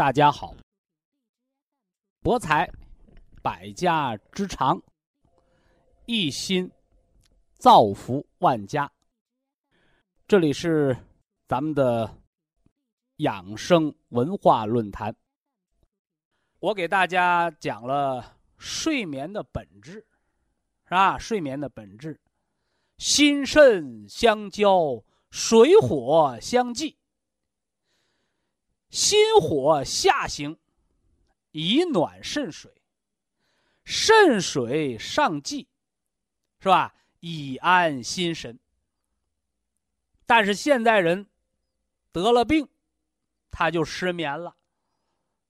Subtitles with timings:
[0.00, 0.54] 大家好，
[2.22, 2.66] 博才
[3.42, 4.82] 百家之长，
[6.06, 6.72] 一心
[7.58, 8.90] 造福万家。
[10.26, 10.96] 这里是
[11.46, 12.16] 咱们的
[13.16, 15.14] 养生文化论坛。
[16.60, 20.06] 我给大家讲了睡眠的本质，
[20.84, 21.18] 是吧？
[21.18, 22.18] 睡眠的本质，
[22.96, 26.96] 心肾相交，水火相济。
[28.90, 30.58] 心火下行，
[31.52, 32.70] 以暖肾水；
[33.84, 35.68] 肾水上济，
[36.58, 36.94] 是吧？
[37.20, 38.58] 以安心神。
[40.26, 41.26] 但是现代人
[42.12, 42.68] 得了病，
[43.50, 44.56] 他就失眠了，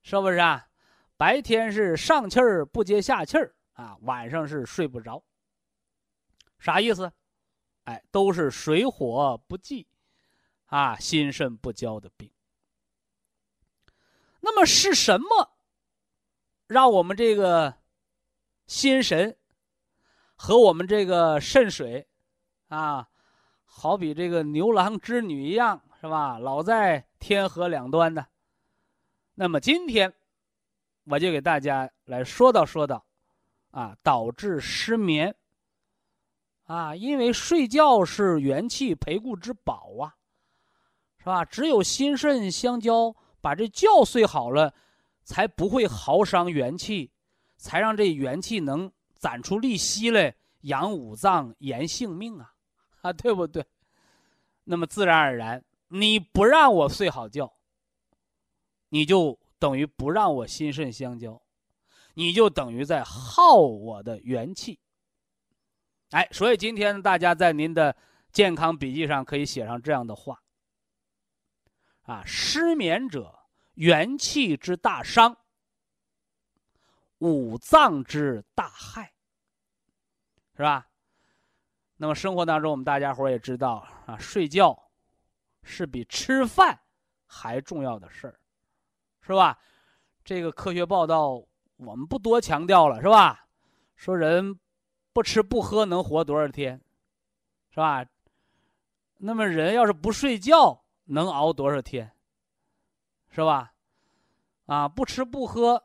[0.03, 0.67] 是不是啊？
[1.17, 5.23] 白天是上气儿不接下气儿啊，晚上是睡不着。
[6.59, 7.11] 啥意思？
[7.85, 9.87] 哎，都是水火不济
[10.65, 12.31] 啊，心肾不交的病。
[14.43, 15.51] 那么是什么，
[16.67, 17.75] 让我们这个
[18.65, 19.37] 心神
[20.35, 22.07] 和我们这个肾水
[22.67, 23.07] 啊，
[23.63, 26.39] 好比这个牛郎织女一样，是吧？
[26.39, 28.25] 老在天河两端的。
[29.35, 30.11] 那么今天，
[31.05, 33.05] 我就给大家来说道说道，
[33.69, 35.35] 啊，导致失眠
[36.63, 40.15] 啊，因为睡觉是元气培固之宝啊，
[41.19, 41.45] 是吧？
[41.45, 43.15] 只有心肾相交。
[43.41, 44.73] 把这觉睡好了，
[45.23, 47.11] 才不会耗伤元气，
[47.57, 52.53] 才让这元气能攒出利息来养五脏、延性命啊，
[53.01, 53.65] 啊，对不对？
[54.63, 57.51] 那么自然而然，你不让我睡好觉，
[58.89, 61.41] 你就等于不让我心肾相交，
[62.13, 64.79] 你就等于在耗我的元气。
[66.11, 67.95] 哎，所以今天大家在您的
[68.31, 70.41] 健康笔记上可以写上这样的话。
[72.03, 73.39] 啊，失眠者
[73.75, 75.37] 元气之大伤，
[77.19, 79.13] 五脏之大害，
[80.55, 80.87] 是吧？
[81.97, 84.91] 那么生活当中，我们大家伙也知道啊，睡觉
[85.63, 86.79] 是比吃饭
[87.27, 88.39] 还重要的事儿，
[89.21, 89.59] 是吧？
[90.23, 91.43] 这个科学报道
[91.77, 93.47] 我们不多强调了，是吧？
[93.95, 94.59] 说人
[95.13, 96.81] 不吃不喝能活多少天，
[97.69, 98.03] 是吧？
[99.17, 100.80] 那么人要是不睡觉。
[101.11, 102.09] 能熬多少天？
[103.29, 103.73] 是吧？
[104.65, 105.83] 啊，不吃不喝，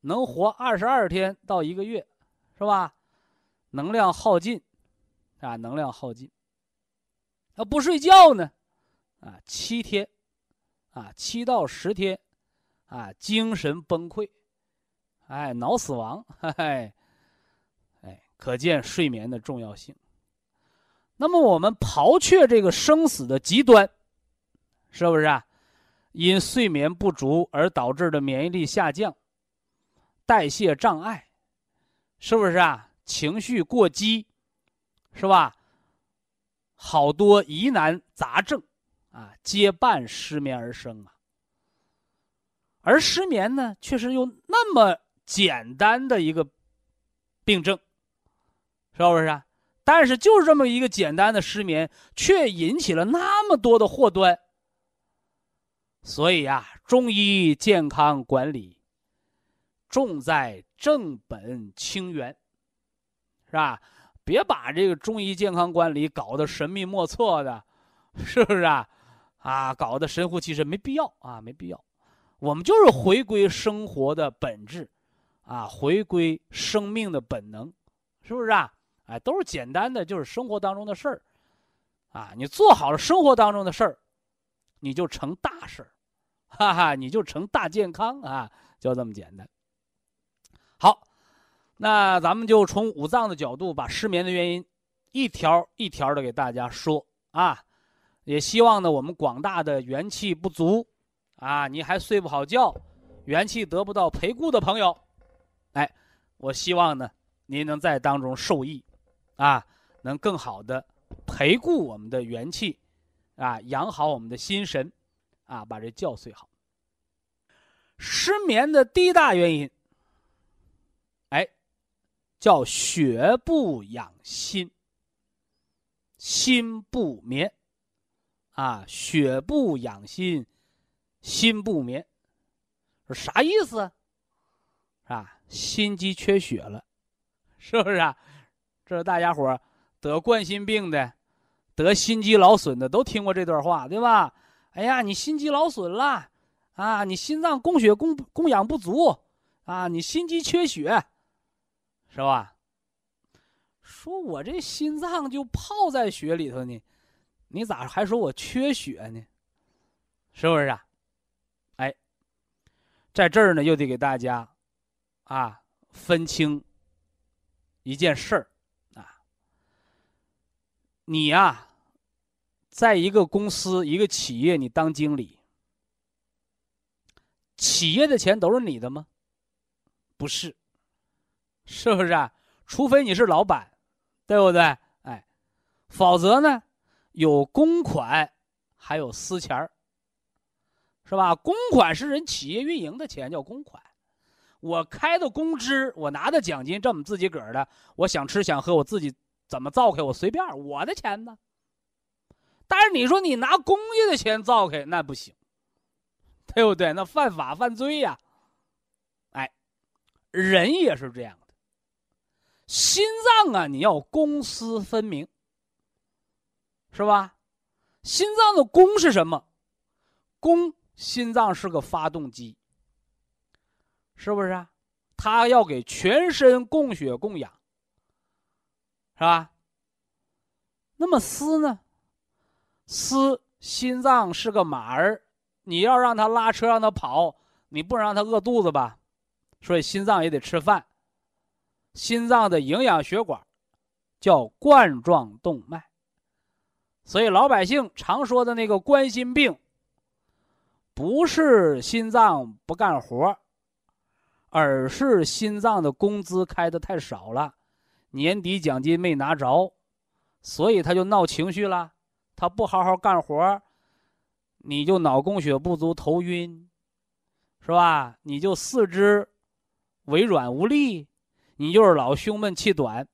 [0.00, 2.06] 能活二十二天到一个月，
[2.58, 2.94] 是吧？
[3.70, 4.62] 能量耗尽，
[5.40, 6.30] 啊，能量耗尽。
[7.54, 8.50] 那不睡觉呢？
[9.20, 10.06] 啊，七天，
[10.90, 12.18] 啊，七到十天，
[12.86, 14.28] 啊，精神崩溃，
[15.26, 16.92] 哎，脑死亡，哎，
[18.02, 19.94] 哎，可见睡眠的重要性。
[21.16, 23.90] 那么我们刨却这个生死的极端。
[24.90, 25.44] 是不是啊？
[26.12, 29.14] 因睡眠不足而导致的免疫力下降、
[30.26, 31.28] 代谢障碍，
[32.18, 32.88] 是不是啊？
[33.04, 34.26] 情绪过激，
[35.12, 35.56] 是吧？
[36.74, 38.62] 好多疑难杂症
[39.12, 41.14] 啊，皆伴失眠而生啊。
[42.80, 46.48] 而失眠呢，却是又那么简单的一个
[47.44, 47.78] 病症，
[48.96, 49.46] 是不是啊？
[49.84, 54.38] 但是就是这么一个简单的失眠，却引起了那么多的祸端。
[56.02, 58.76] 所以呀，中医健康管理
[59.88, 62.34] 重在正本清源，
[63.46, 63.80] 是吧？
[64.24, 67.62] 别把这个中医健康管理搞得神秘莫测的，
[68.24, 68.88] 是不是啊？
[69.38, 71.84] 啊，搞得神乎其神，没必要啊，没必要。
[72.38, 74.88] 我们就是回归生活的本质，
[75.42, 77.72] 啊，回归生命的本能，
[78.22, 78.72] 是不是啊？
[79.06, 81.22] 哎，都是简单的，就是生活当中的事儿，
[82.12, 83.98] 啊，你做好了生活当中的事儿。
[84.80, 85.88] 你就成大事，
[86.48, 88.50] 哈哈，你就成大健康啊，
[88.80, 89.48] 就这么简单。
[90.78, 91.00] 好，
[91.76, 94.66] 那咱们就从五脏的角度，把失眠的原因
[95.12, 97.62] 一条一条的给大家说啊。
[98.24, 100.86] 也希望呢，我们广大的元气不足，
[101.36, 102.72] 啊，你还睡不好觉，
[103.24, 104.96] 元气得不到培固的朋友，
[105.72, 105.90] 哎，
[106.36, 107.10] 我希望呢，
[107.46, 108.84] 您能在当中受益，
[109.36, 109.66] 啊，
[110.02, 110.84] 能更好的
[111.26, 112.78] 培固我们的元气，
[113.40, 114.92] 啊，养好我们的心神，
[115.46, 116.46] 啊，把这觉睡好。
[117.96, 119.70] 失眠的第一大原因，
[121.30, 121.48] 哎，
[122.38, 124.70] 叫血不养心，
[126.18, 127.50] 心不眠。
[128.52, 130.44] 啊，血不养心，
[131.22, 132.06] 心不眠，
[133.06, 133.90] 说啥意思？
[135.04, 135.40] 啊？
[135.48, 136.84] 心肌缺血了，
[137.56, 138.14] 是不是啊？
[138.84, 139.58] 这是大家伙
[139.98, 141.14] 得冠心病的、
[141.82, 144.32] 得心肌劳损的都听过这段话，对吧？
[144.72, 146.30] 哎呀，你心肌劳损了
[146.74, 147.04] 啊！
[147.04, 149.18] 你心脏供血供供氧不足
[149.64, 149.88] 啊！
[149.88, 151.04] 你心肌缺血，
[152.08, 152.54] 是吧？
[153.82, 156.80] 说我这心脏就泡在血里头呢。
[157.48, 159.20] 你咋还说我缺血呢？
[160.32, 160.84] 是不是啊？
[161.76, 161.92] 哎，
[163.12, 164.48] 在这儿呢，又得给大家
[165.24, 165.60] 啊
[165.90, 166.62] 分清
[167.82, 168.46] 一件事儿
[168.94, 169.20] 啊。
[171.04, 171.66] 你呀，
[172.70, 175.38] 在一个公司、一个企业，你当经理，
[177.56, 179.06] 企业的钱都是你的吗？
[180.16, 180.56] 不是，
[181.66, 182.32] 是不是啊？
[182.66, 183.72] 除非你是老板，
[184.26, 184.62] 对不对？
[185.02, 185.26] 哎，
[185.88, 186.62] 否则呢？
[187.12, 188.32] 有公款，
[188.76, 189.70] 还有私钱儿，
[191.04, 191.34] 是吧？
[191.34, 193.82] 公款是人企业运营的钱，叫公款。
[194.60, 199.12] 我开的工资，我拿的奖金，这么自己个儿的，我想吃想喝，我自己
[199.48, 201.36] 怎么造开，我随便，我的钱呢。
[202.70, 205.34] 但是你说你拿公家的钱造开，那不行，
[206.54, 206.92] 对不对？
[206.92, 208.16] 那犯法犯罪呀。
[209.30, 209.52] 哎，
[210.30, 211.54] 人也是这样的，
[212.68, 213.04] 心
[213.44, 215.26] 脏啊，你要公私分明。
[216.92, 217.36] 是吧？
[218.04, 219.48] 心脏的公是什么？
[220.38, 222.56] 公，心脏是个发动机，
[224.14, 224.70] 是不是啊？
[225.16, 227.52] 它要给全身供血供氧，
[229.14, 229.50] 是吧？
[230.96, 231.80] 那么私呢？
[232.92, 235.22] 思，心脏是个马儿，
[235.62, 237.36] 你要让它拉车，让它跑，
[237.68, 238.98] 你不能让它饿肚子吧？
[239.60, 240.86] 所以心脏也得吃饭。
[241.94, 243.40] 心脏的营养血管
[244.18, 245.84] 叫冠状动脉。
[247.04, 249.56] 所以老百姓常说的那个冠心病，
[250.92, 253.38] 不是心脏不干活，
[254.48, 257.54] 而是心脏的工资开的太少了，
[258.10, 259.72] 年底奖金没拿着，
[260.42, 261.92] 所以他就闹情绪了。
[262.40, 263.60] 他不好好干活，
[264.56, 266.70] 你就脑供血不足、头晕，
[267.60, 268.16] 是吧？
[268.22, 269.28] 你就四肢
[270.04, 271.06] 微软无力，
[271.56, 273.06] 你就是老胸闷气短，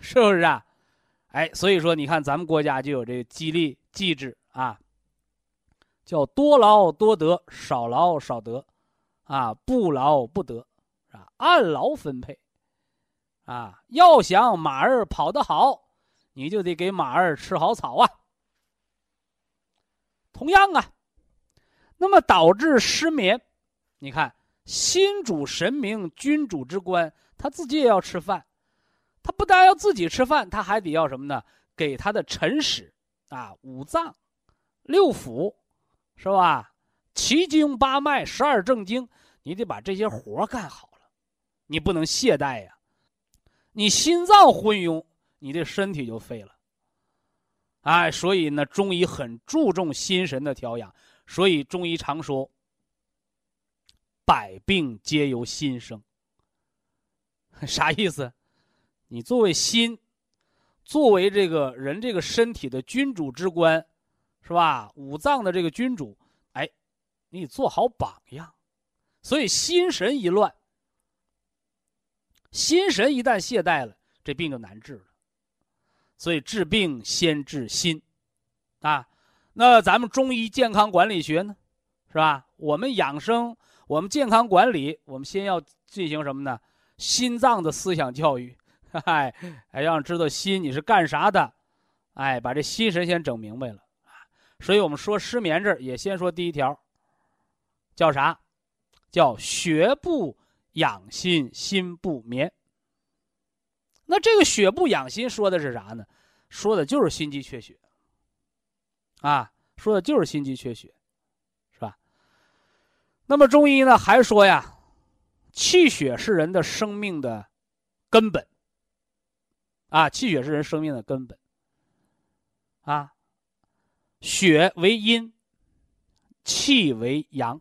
[0.00, 0.64] 是不是啊？
[1.32, 4.80] 哎，所以说，你看咱们国家就有这个激励机制啊，
[6.06, 8.64] 叫多劳多得，少劳少得，
[9.24, 10.66] 啊，不劳不得，
[11.10, 12.38] 啊，按劳分配，
[13.44, 15.85] 啊，要想马儿跑得好，
[16.36, 18.10] 你就得给马儿吃好草啊。
[20.34, 20.92] 同样啊，
[21.96, 23.40] 那么导致失眠，
[24.00, 24.36] 你看，
[24.66, 28.44] 心主神明，君主之官，他自己也要吃饭。
[29.22, 31.42] 他不但要自己吃饭，他还得要什么呢？
[31.74, 32.92] 给他的臣使，
[33.30, 34.14] 啊，五脏、
[34.82, 35.54] 六腑，
[36.16, 36.74] 是吧？
[37.14, 39.08] 七经八脉、十二正经，
[39.42, 41.08] 你得把这些活干好了，
[41.66, 42.76] 你不能懈怠呀。
[43.72, 45.02] 你心脏昏庸，
[45.46, 46.58] 你这身体就废了。
[47.82, 50.92] 哎，所以呢，中医很注重心神的调养，
[51.24, 52.50] 所以中医常说
[54.26, 56.02] ：“百病皆由心生。”
[57.64, 58.32] 啥意思？
[59.06, 59.96] 你作为心，
[60.84, 63.86] 作为这个人这个身体的君主之官，
[64.42, 64.90] 是吧？
[64.96, 66.18] 五脏的这个君主，
[66.54, 66.68] 哎，
[67.28, 68.52] 你做好榜样。
[69.22, 70.52] 所以心神一乱，
[72.50, 75.05] 心神一旦懈怠了，这病就难治了。
[76.16, 78.00] 所以治病先治心，
[78.80, 79.06] 啊，
[79.52, 81.54] 那咱们中医健康管理学呢，
[82.08, 82.46] 是吧？
[82.56, 83.56] 我们养生，
[83.86, 86.58] 我们健康管理，我们先要进行什么呢？
[86.96, 88.56] 心脏的思想教育。
[89.04, 89.34] 哎，
[89.72, 91.52] 哎，让知道心你是干啥的，
[92.14, 93.82] 哎，把这心神先整明白了。
[94.60, 96.78] 所以我们说失眠这儿也先说第一条，
[97.94, 98.38] 叫啥？
[99.10, 100.34] 叫学不
[100.72, 102.50] 养心，心不眠。
[104.06, 106.06] 那这个血不养心说的是啥呢？
[106.48, 107.76] 说的就是心肌缺血
[109.20, 110.94] 啊，说的就是心肌缺血，
[111.72, 111.98] 是吧？
[113.26, 114.78] 那么中医呢还说呀，
[115.52, 117.48] 气血是人的生命的
[118.08, 118.46] 根本。
[119.88, 121.36] 啊，气血是人生命的根本。
[122.82, 123.12] 啊，
[124.20, 125.34] 血为阴，
[126.44, 127.60] 气为阳。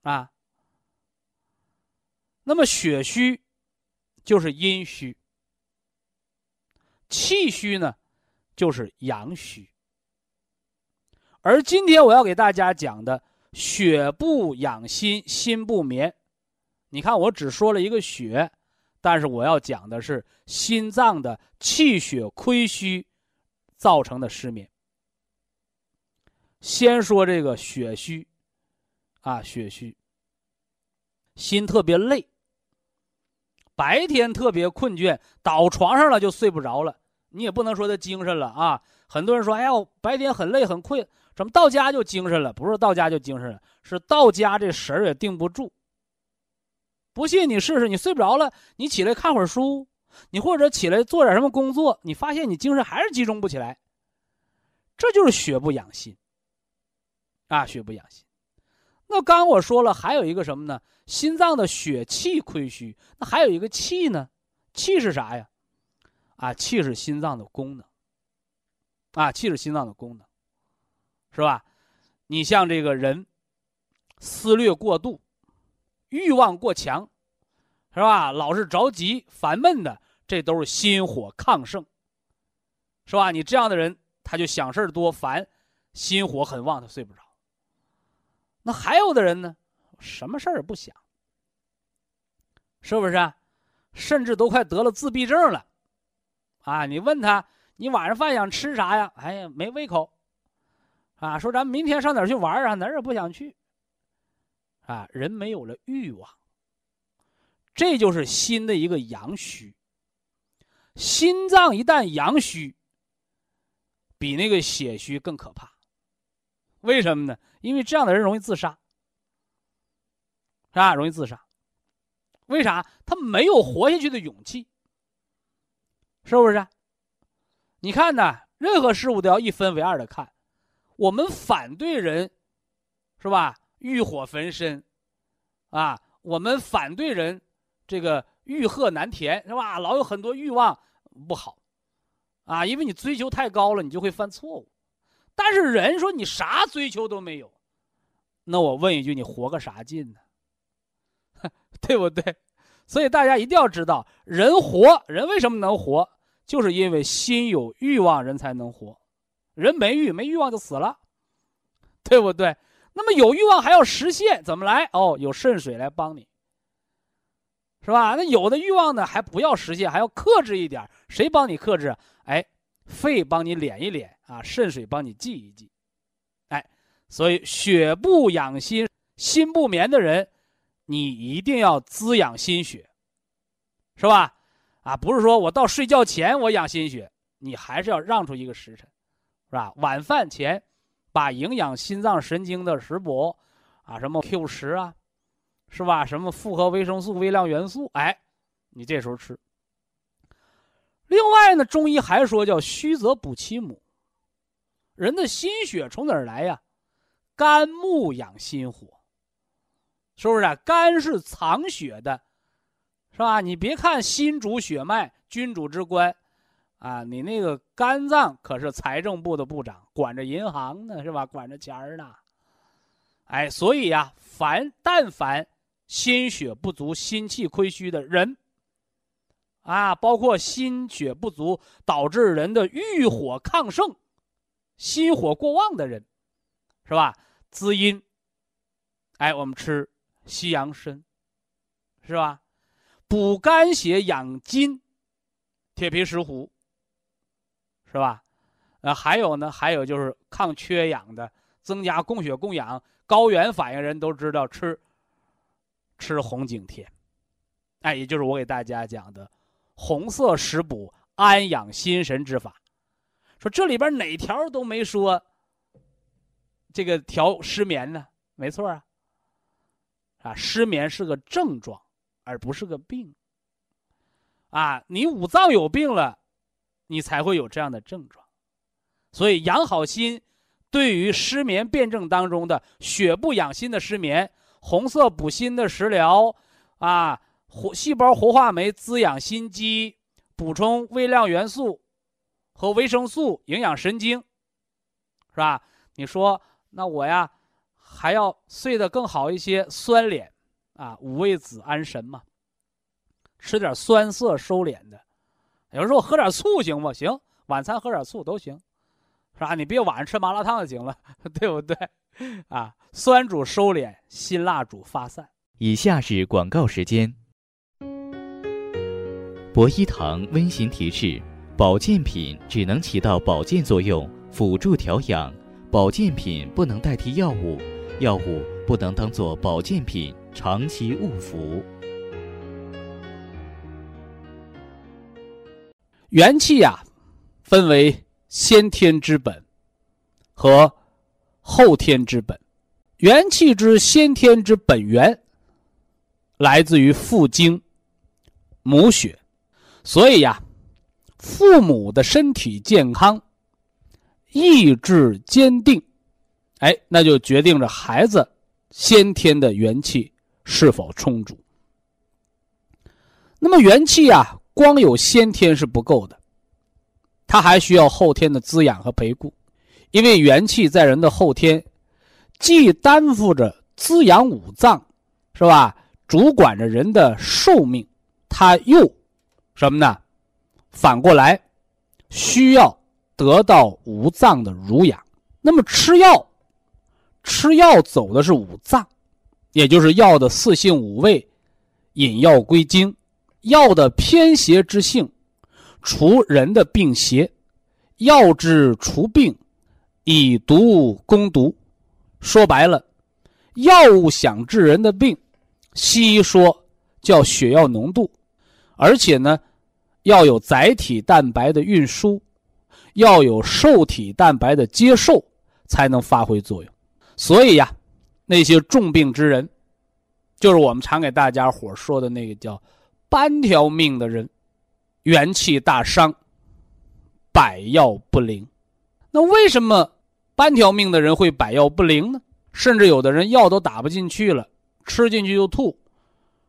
[0.00, 0.32] 啊，
[2.42, 3.43] 那么血虚
[4.24, 5.16] 就是阴虚，
[7.08, 7.94] 气虚呢
[8.56, 9.70] 就是阳虚。
[11.42, 16.14] 而今天我要给大家讲的血不养心，心不眠。
[16.88, 18.50] 你看，我只说了一个血，
[19.00, 23.06] 但是我要讲的是心脏的气血亏虚
[23.76, 24.70] 造成的失眠。
[26.60, 28.26] 先说这个血虚，
[29.20, 29.94] 啊，血虚，
[31.34, 32.26] 心特别累，
[33.76, 36.96] 白天特别困倦，倒床上了就睡不着了。
[37.30, 38.80] 你也不能说他精神了啊。
[39.08, 42.52] 很多人说：“哎呀，白天很累很困。”怎么到家就精神了？
[42.52, 45.72] 不是到家就精神了，是到家这神儿也定不住。
[47.12, 49.88] 不信你试试，你睡不着了，你起来看会儿书，
[50.30, 53.76] 你或者起来做点什么工作，你发现你精神还是集中不起来。
[54.96, 56.16] 这就是血不养心。
[57.48, 58.24] 啊，血不养心。
[59.06, 60.80] 那刚我说了，还有一个什么呢？
[61.06, 62.96] 心脏的血气亏虚。
[63.18, 64.28] 那还有一个气呢？
[64.72, 65.48] 气是啥呀？
[66.36, 67.86] 啊，气是心脏的功能。
[69.12, 70.26] 啊，气是心脏的功能。
[71.30, 71.64] 是吧？
[72.28, 73.26] 你像这个人，
[74.18, 75.20] 思虑过度，
[76.08, 77.10] 欲望过强，
[77.92, 78.30] 是吧？
[78.32, 81.84] 老是着急、烦闷的，这都是心火亢盛，
[83.04, 83.32] 是吧？
[83.32, 85.46] 你这样的人，他就想事儿多、烦，
[85.92, 87.23] 心火很旺，他睡不着。
[88.64, 89.54] 那还有的人呢，
[90.00, 90.92] 什么事儿也不想，
[92.80, 93.14] 是不是？
[93.14, 93.36] 啊
[93.96, 95.64] 甚至都快得了自闭症了，
[96.62, 96.84] 啊！
[96.84, 99.12] 你问他，你晚上饭想吃啥呀？
[99.14, 100.12] 哎呀，没胃口。
[101.14, 102.74] 啊，说咱明天上哪儿去玩啊？
[102.74, 103.54] 哪儿也不想去。
[104.80, 106.28] 啊，人没有了欲望，
[107.72, 109.76] 这就是心的一个阳虚。
[110.96, 112.74] 心脏一旦阳虚，
[114.18, 115.73] 比那个血虚更可怕。
[116.84, 117.36] 为什么呢？
[117.62, 118.78] 因为这样的人容易自杀，
[120.68, 120.94] 是吧？
[120.94, 121.42] 容易自杀。
[122.46, 122.86] 为啥？
[123.06, 124.68] 他没有活下去的勇气，
[126.24, 126.66] 是不是？
[127.80, 130.30] 你看呢，任何事物都要一分为二的看。
[130.96, 132.30] 我们反对人，
[133.18, 133.56] 是吧？
[133.78, 134.84] 欲火焚身，
[135.70, 137.40] 啊，我们反对人，
[137.86, 139.78] 这个欲壑难填，是吧？
[139.78, 140.78] 老有很多欲望
[141.26, 141.56] 不好，
[142.44, 144.70] 啊，因为你追求太高了，你就会犯错误。
[145.34, 147.52] 但是人说你啥追求都没有，
[148.44, 150.20] 那我问一句，你活个啥劲呢？
[151.80, 152.36] 对不对？
[152.86, 156.08] 所以大家一定要知道，人活人为什么能活，
[156.46, 158.98] 就是因为心有欲望，人才能活。
[159.54, 160.98] 人没欲没欲望就死了，
[162.02, 162.56] 对不对？
[162.92, 164.88] 那么有欲望还要实现，怎么来？
[164.92, 166.28] 哦，有肾水来帮你，
[167.82, 168.14] 是吧？
[168.14, 170.88] 那有的欲望呢，还不要实现，还要克制一点。
[171.08, 171.96] 谁帮你克制？
[172.24, 172.44] 哎，
[172.84, 175.70] 肺帮你敛一敛啊，肾水帮你记一记。
[176.48, 176.64] 哎，
[177.08, 180.28] 所以血不养心，心不眠的人，
[180.86, 182.88] 你一定要滋养心血，
[183.96, 184.34] 是吧？
[184.82, 188.88] 啊，不是说我到睡觉前我养心血，你还是要让出一个时辰。
[189.50, 189.72] 是吧？
[189.76, 190.60] 晚饭前，
[191.12, 193.36] 把营养心脏神经的食补，
[193.84, 194.92] 啊，什么 Q 十啊，
[195.68, 196.04] 是吧？
[196.04, 198.18] 什么复合维生素、微量元素，哎，
[198.70, 199.38] 你这时候吃。
[201.06, 203.80] 另外呢，中医还说叫虚则补其母，
[204.94, 206.60] 人的心血从哪儿来呀？
[207.36, 208.86] 肝木养心火，
[210.16, 210.44] 是不是？
[210.44, 210.54] 啊？
[210.56, 212.20] 肝是藏血的，
[213.10, 213.40] 是吧？
[213.40, 216.14] 你别看心主血脉，君主之官。
[216.78, 221.24] 啊，你那个肝脏可是财政部的部长，管着银行呢，是吧？
[221.24, 222.14] 管着钱儿呢。
[223.24, 225.46] 哎，所以呀，凡但凡
[225.86, 228.36] 心血不足、心气亏虚的人，
[229.62, 233.96] 啊，包括心血不足导致人的欲火亢盛、
[234.84, 236.04] 心火过旺的人，
[236.84, 237.16] 是吧？
[237.50, 238.02] 滋阴。
[239.16, 239.88] 哎，我们吃
[240.26, 241.02] 西洋参，
[242.02, 242.42] 是吧？
[243.08, 244.78] 补肝血、养筋，
[245.74, 246.50] 铁皮石斛。
[247.86, 248.22] 是吧？
[248.82, 252.82] 呃，还有呢，还有就是抗缺氧的，增加供血供氧。
[253.06, 254.78] 高原反应人都知道吃
[255.96, 256.86] 吃红景天，
[257.80, 259.30] 哎，也就是我给大家讲的
[259.76, 262.60] 红色食补安养心神之法。
[263.44, 265.22] 说这里边哪条都没说
[266.72, 268.06] 这个调失眠呢？
[268.36, 268.82] 没错啊，
[270.22, 271.78] 啊，失眠是个症状，
[272.24, 273.14] 而不是个病。
[274.48, 276.18] 啊，你五脏有病了。
[276.86, 278.22] 你才会有这样的症状，
[279.10, 280.20] 所以养好心，
[280.70, 286.36] 对于失眠辩证当中的血不养心的失眠，红色补心的食疗，
[286.78, 289.96] 啊，活细胞活化酶滋养心肌，
[290.36, 291.80] 补充微量元素
[292.54, 294.18] 和维生素，营养神经，
[295.30, 295.62] 是吧？
[295.96, 297.30] 你说那我呀，
[297.76, 300.32] 还要睡得更好一些，酸脸
[300.74, 302.22] 啊，五味子安神嘛，
[303.38, 305.00] 吃点酸涩收敛的。
[305.72, 307.20] 有人说我喝点醋行不行？
[307.46, 308.58] 晚餐喝点醋都行。
[309.36, 309.56] 是吧？
[309.56, 310.96] 你别晚上吃麻辣烫就行了，
[311.34, 311.76] 对不对？
[312.46, 315.28] 啊，酸主收敛，辛辣主发散。
[315.58, 317.12] 以下是广告时间。
[319.52, 321.20] 博一堂温馨提示：
[321.56, 325.32] 保健品只能起到保健作用，辅助调养；
[325.70, 327.58] 保健品不能代替药物，
[328.00, 331.62] 药物不能当做保健品长期误服。
[336.10, 336.82] 元气呀，
[337.42, 337.94] 分为。
[338.26, 339.44] 先天之本
[340.32, 340.74] 和
[341.40, 342.36] 后天之本，
[342.96, 345.16] 元气之先天之本源
[346.38, 347.62] 来自于父精
[348.64, 349.16] 母血，
[349.84, 350.42] 所以呀，
[351.24, 353.20] 父母的身体健康、
[354.32, 355.82] 意志坚定，
[356.58, 358.28] 哎，那就决定着孩子
[358.70, 360.12] 先天的元气
[360.44, 361.34] 是否充足。
[363.38, 366.20] 那么元气呀，光有先天是不够的。
[367.26, 369.32] 它还需要后天的滋养和培固，
[369.92, 371.64] 因为元气在人的后天，
[372.38, 374.86] 既担负着滋养五脏，
[375.32, 375.74] 是吧？
[376.06, 377.84] 主管着人的寿命，
[378.28, 378.94] 它又
[379.54, 379.98] 什么呢？
[380.74, 381.40] 反过来，
[382.10, 382.76] 需要
[383.16, 385.00] 得到五脏的濡养。
[385.40, 386.26] 那么吃药，
[387.22, 388.86] 吃药走的是五脏，
[389.52, 391.26] 也就是药的四性五味，
[391.92, 392.94] 引药归经，
[393.42, 395.08] 药的偏邪之性。
[395.80, 397.30] 除人的病邪，
[397.98, 399.34] 药之除病，
[400.02, 401.54] 以毒攻毒。
[402.20, 402.84] 说白了，
[403.54, 405.16] 药物想治人的病，
[405.74, 406.64] 西医说
[407.00, 408.10] 叫血药浓度，
[408.76, 409.38] 而且呢，
[410.04, 412.22] 要有载体蛋白的运输，
[412.94, 415.22] 要有受体蛋白的接受，
[415.66, 416.72] 才能发挥作用。
[417.16, 417.70] 所以呀，
[418.24, 419.46] 那些重病之人，
[420.40, 422.60] 就是我们常给大家伙说的那个叫
[423.10, 424.26] 半条命的人。
[425.02, 426.14] 元气大伤，
[427.30, 428.46] 百药不灵。
[429.10, 429.92] 那为什么
[430.34, 432.18] 半条命的人会百药不灵呢？
[432.54, 434.48] 甚至有的人药都打不进去了，
[434.86, 435.78] 吃进去就吐，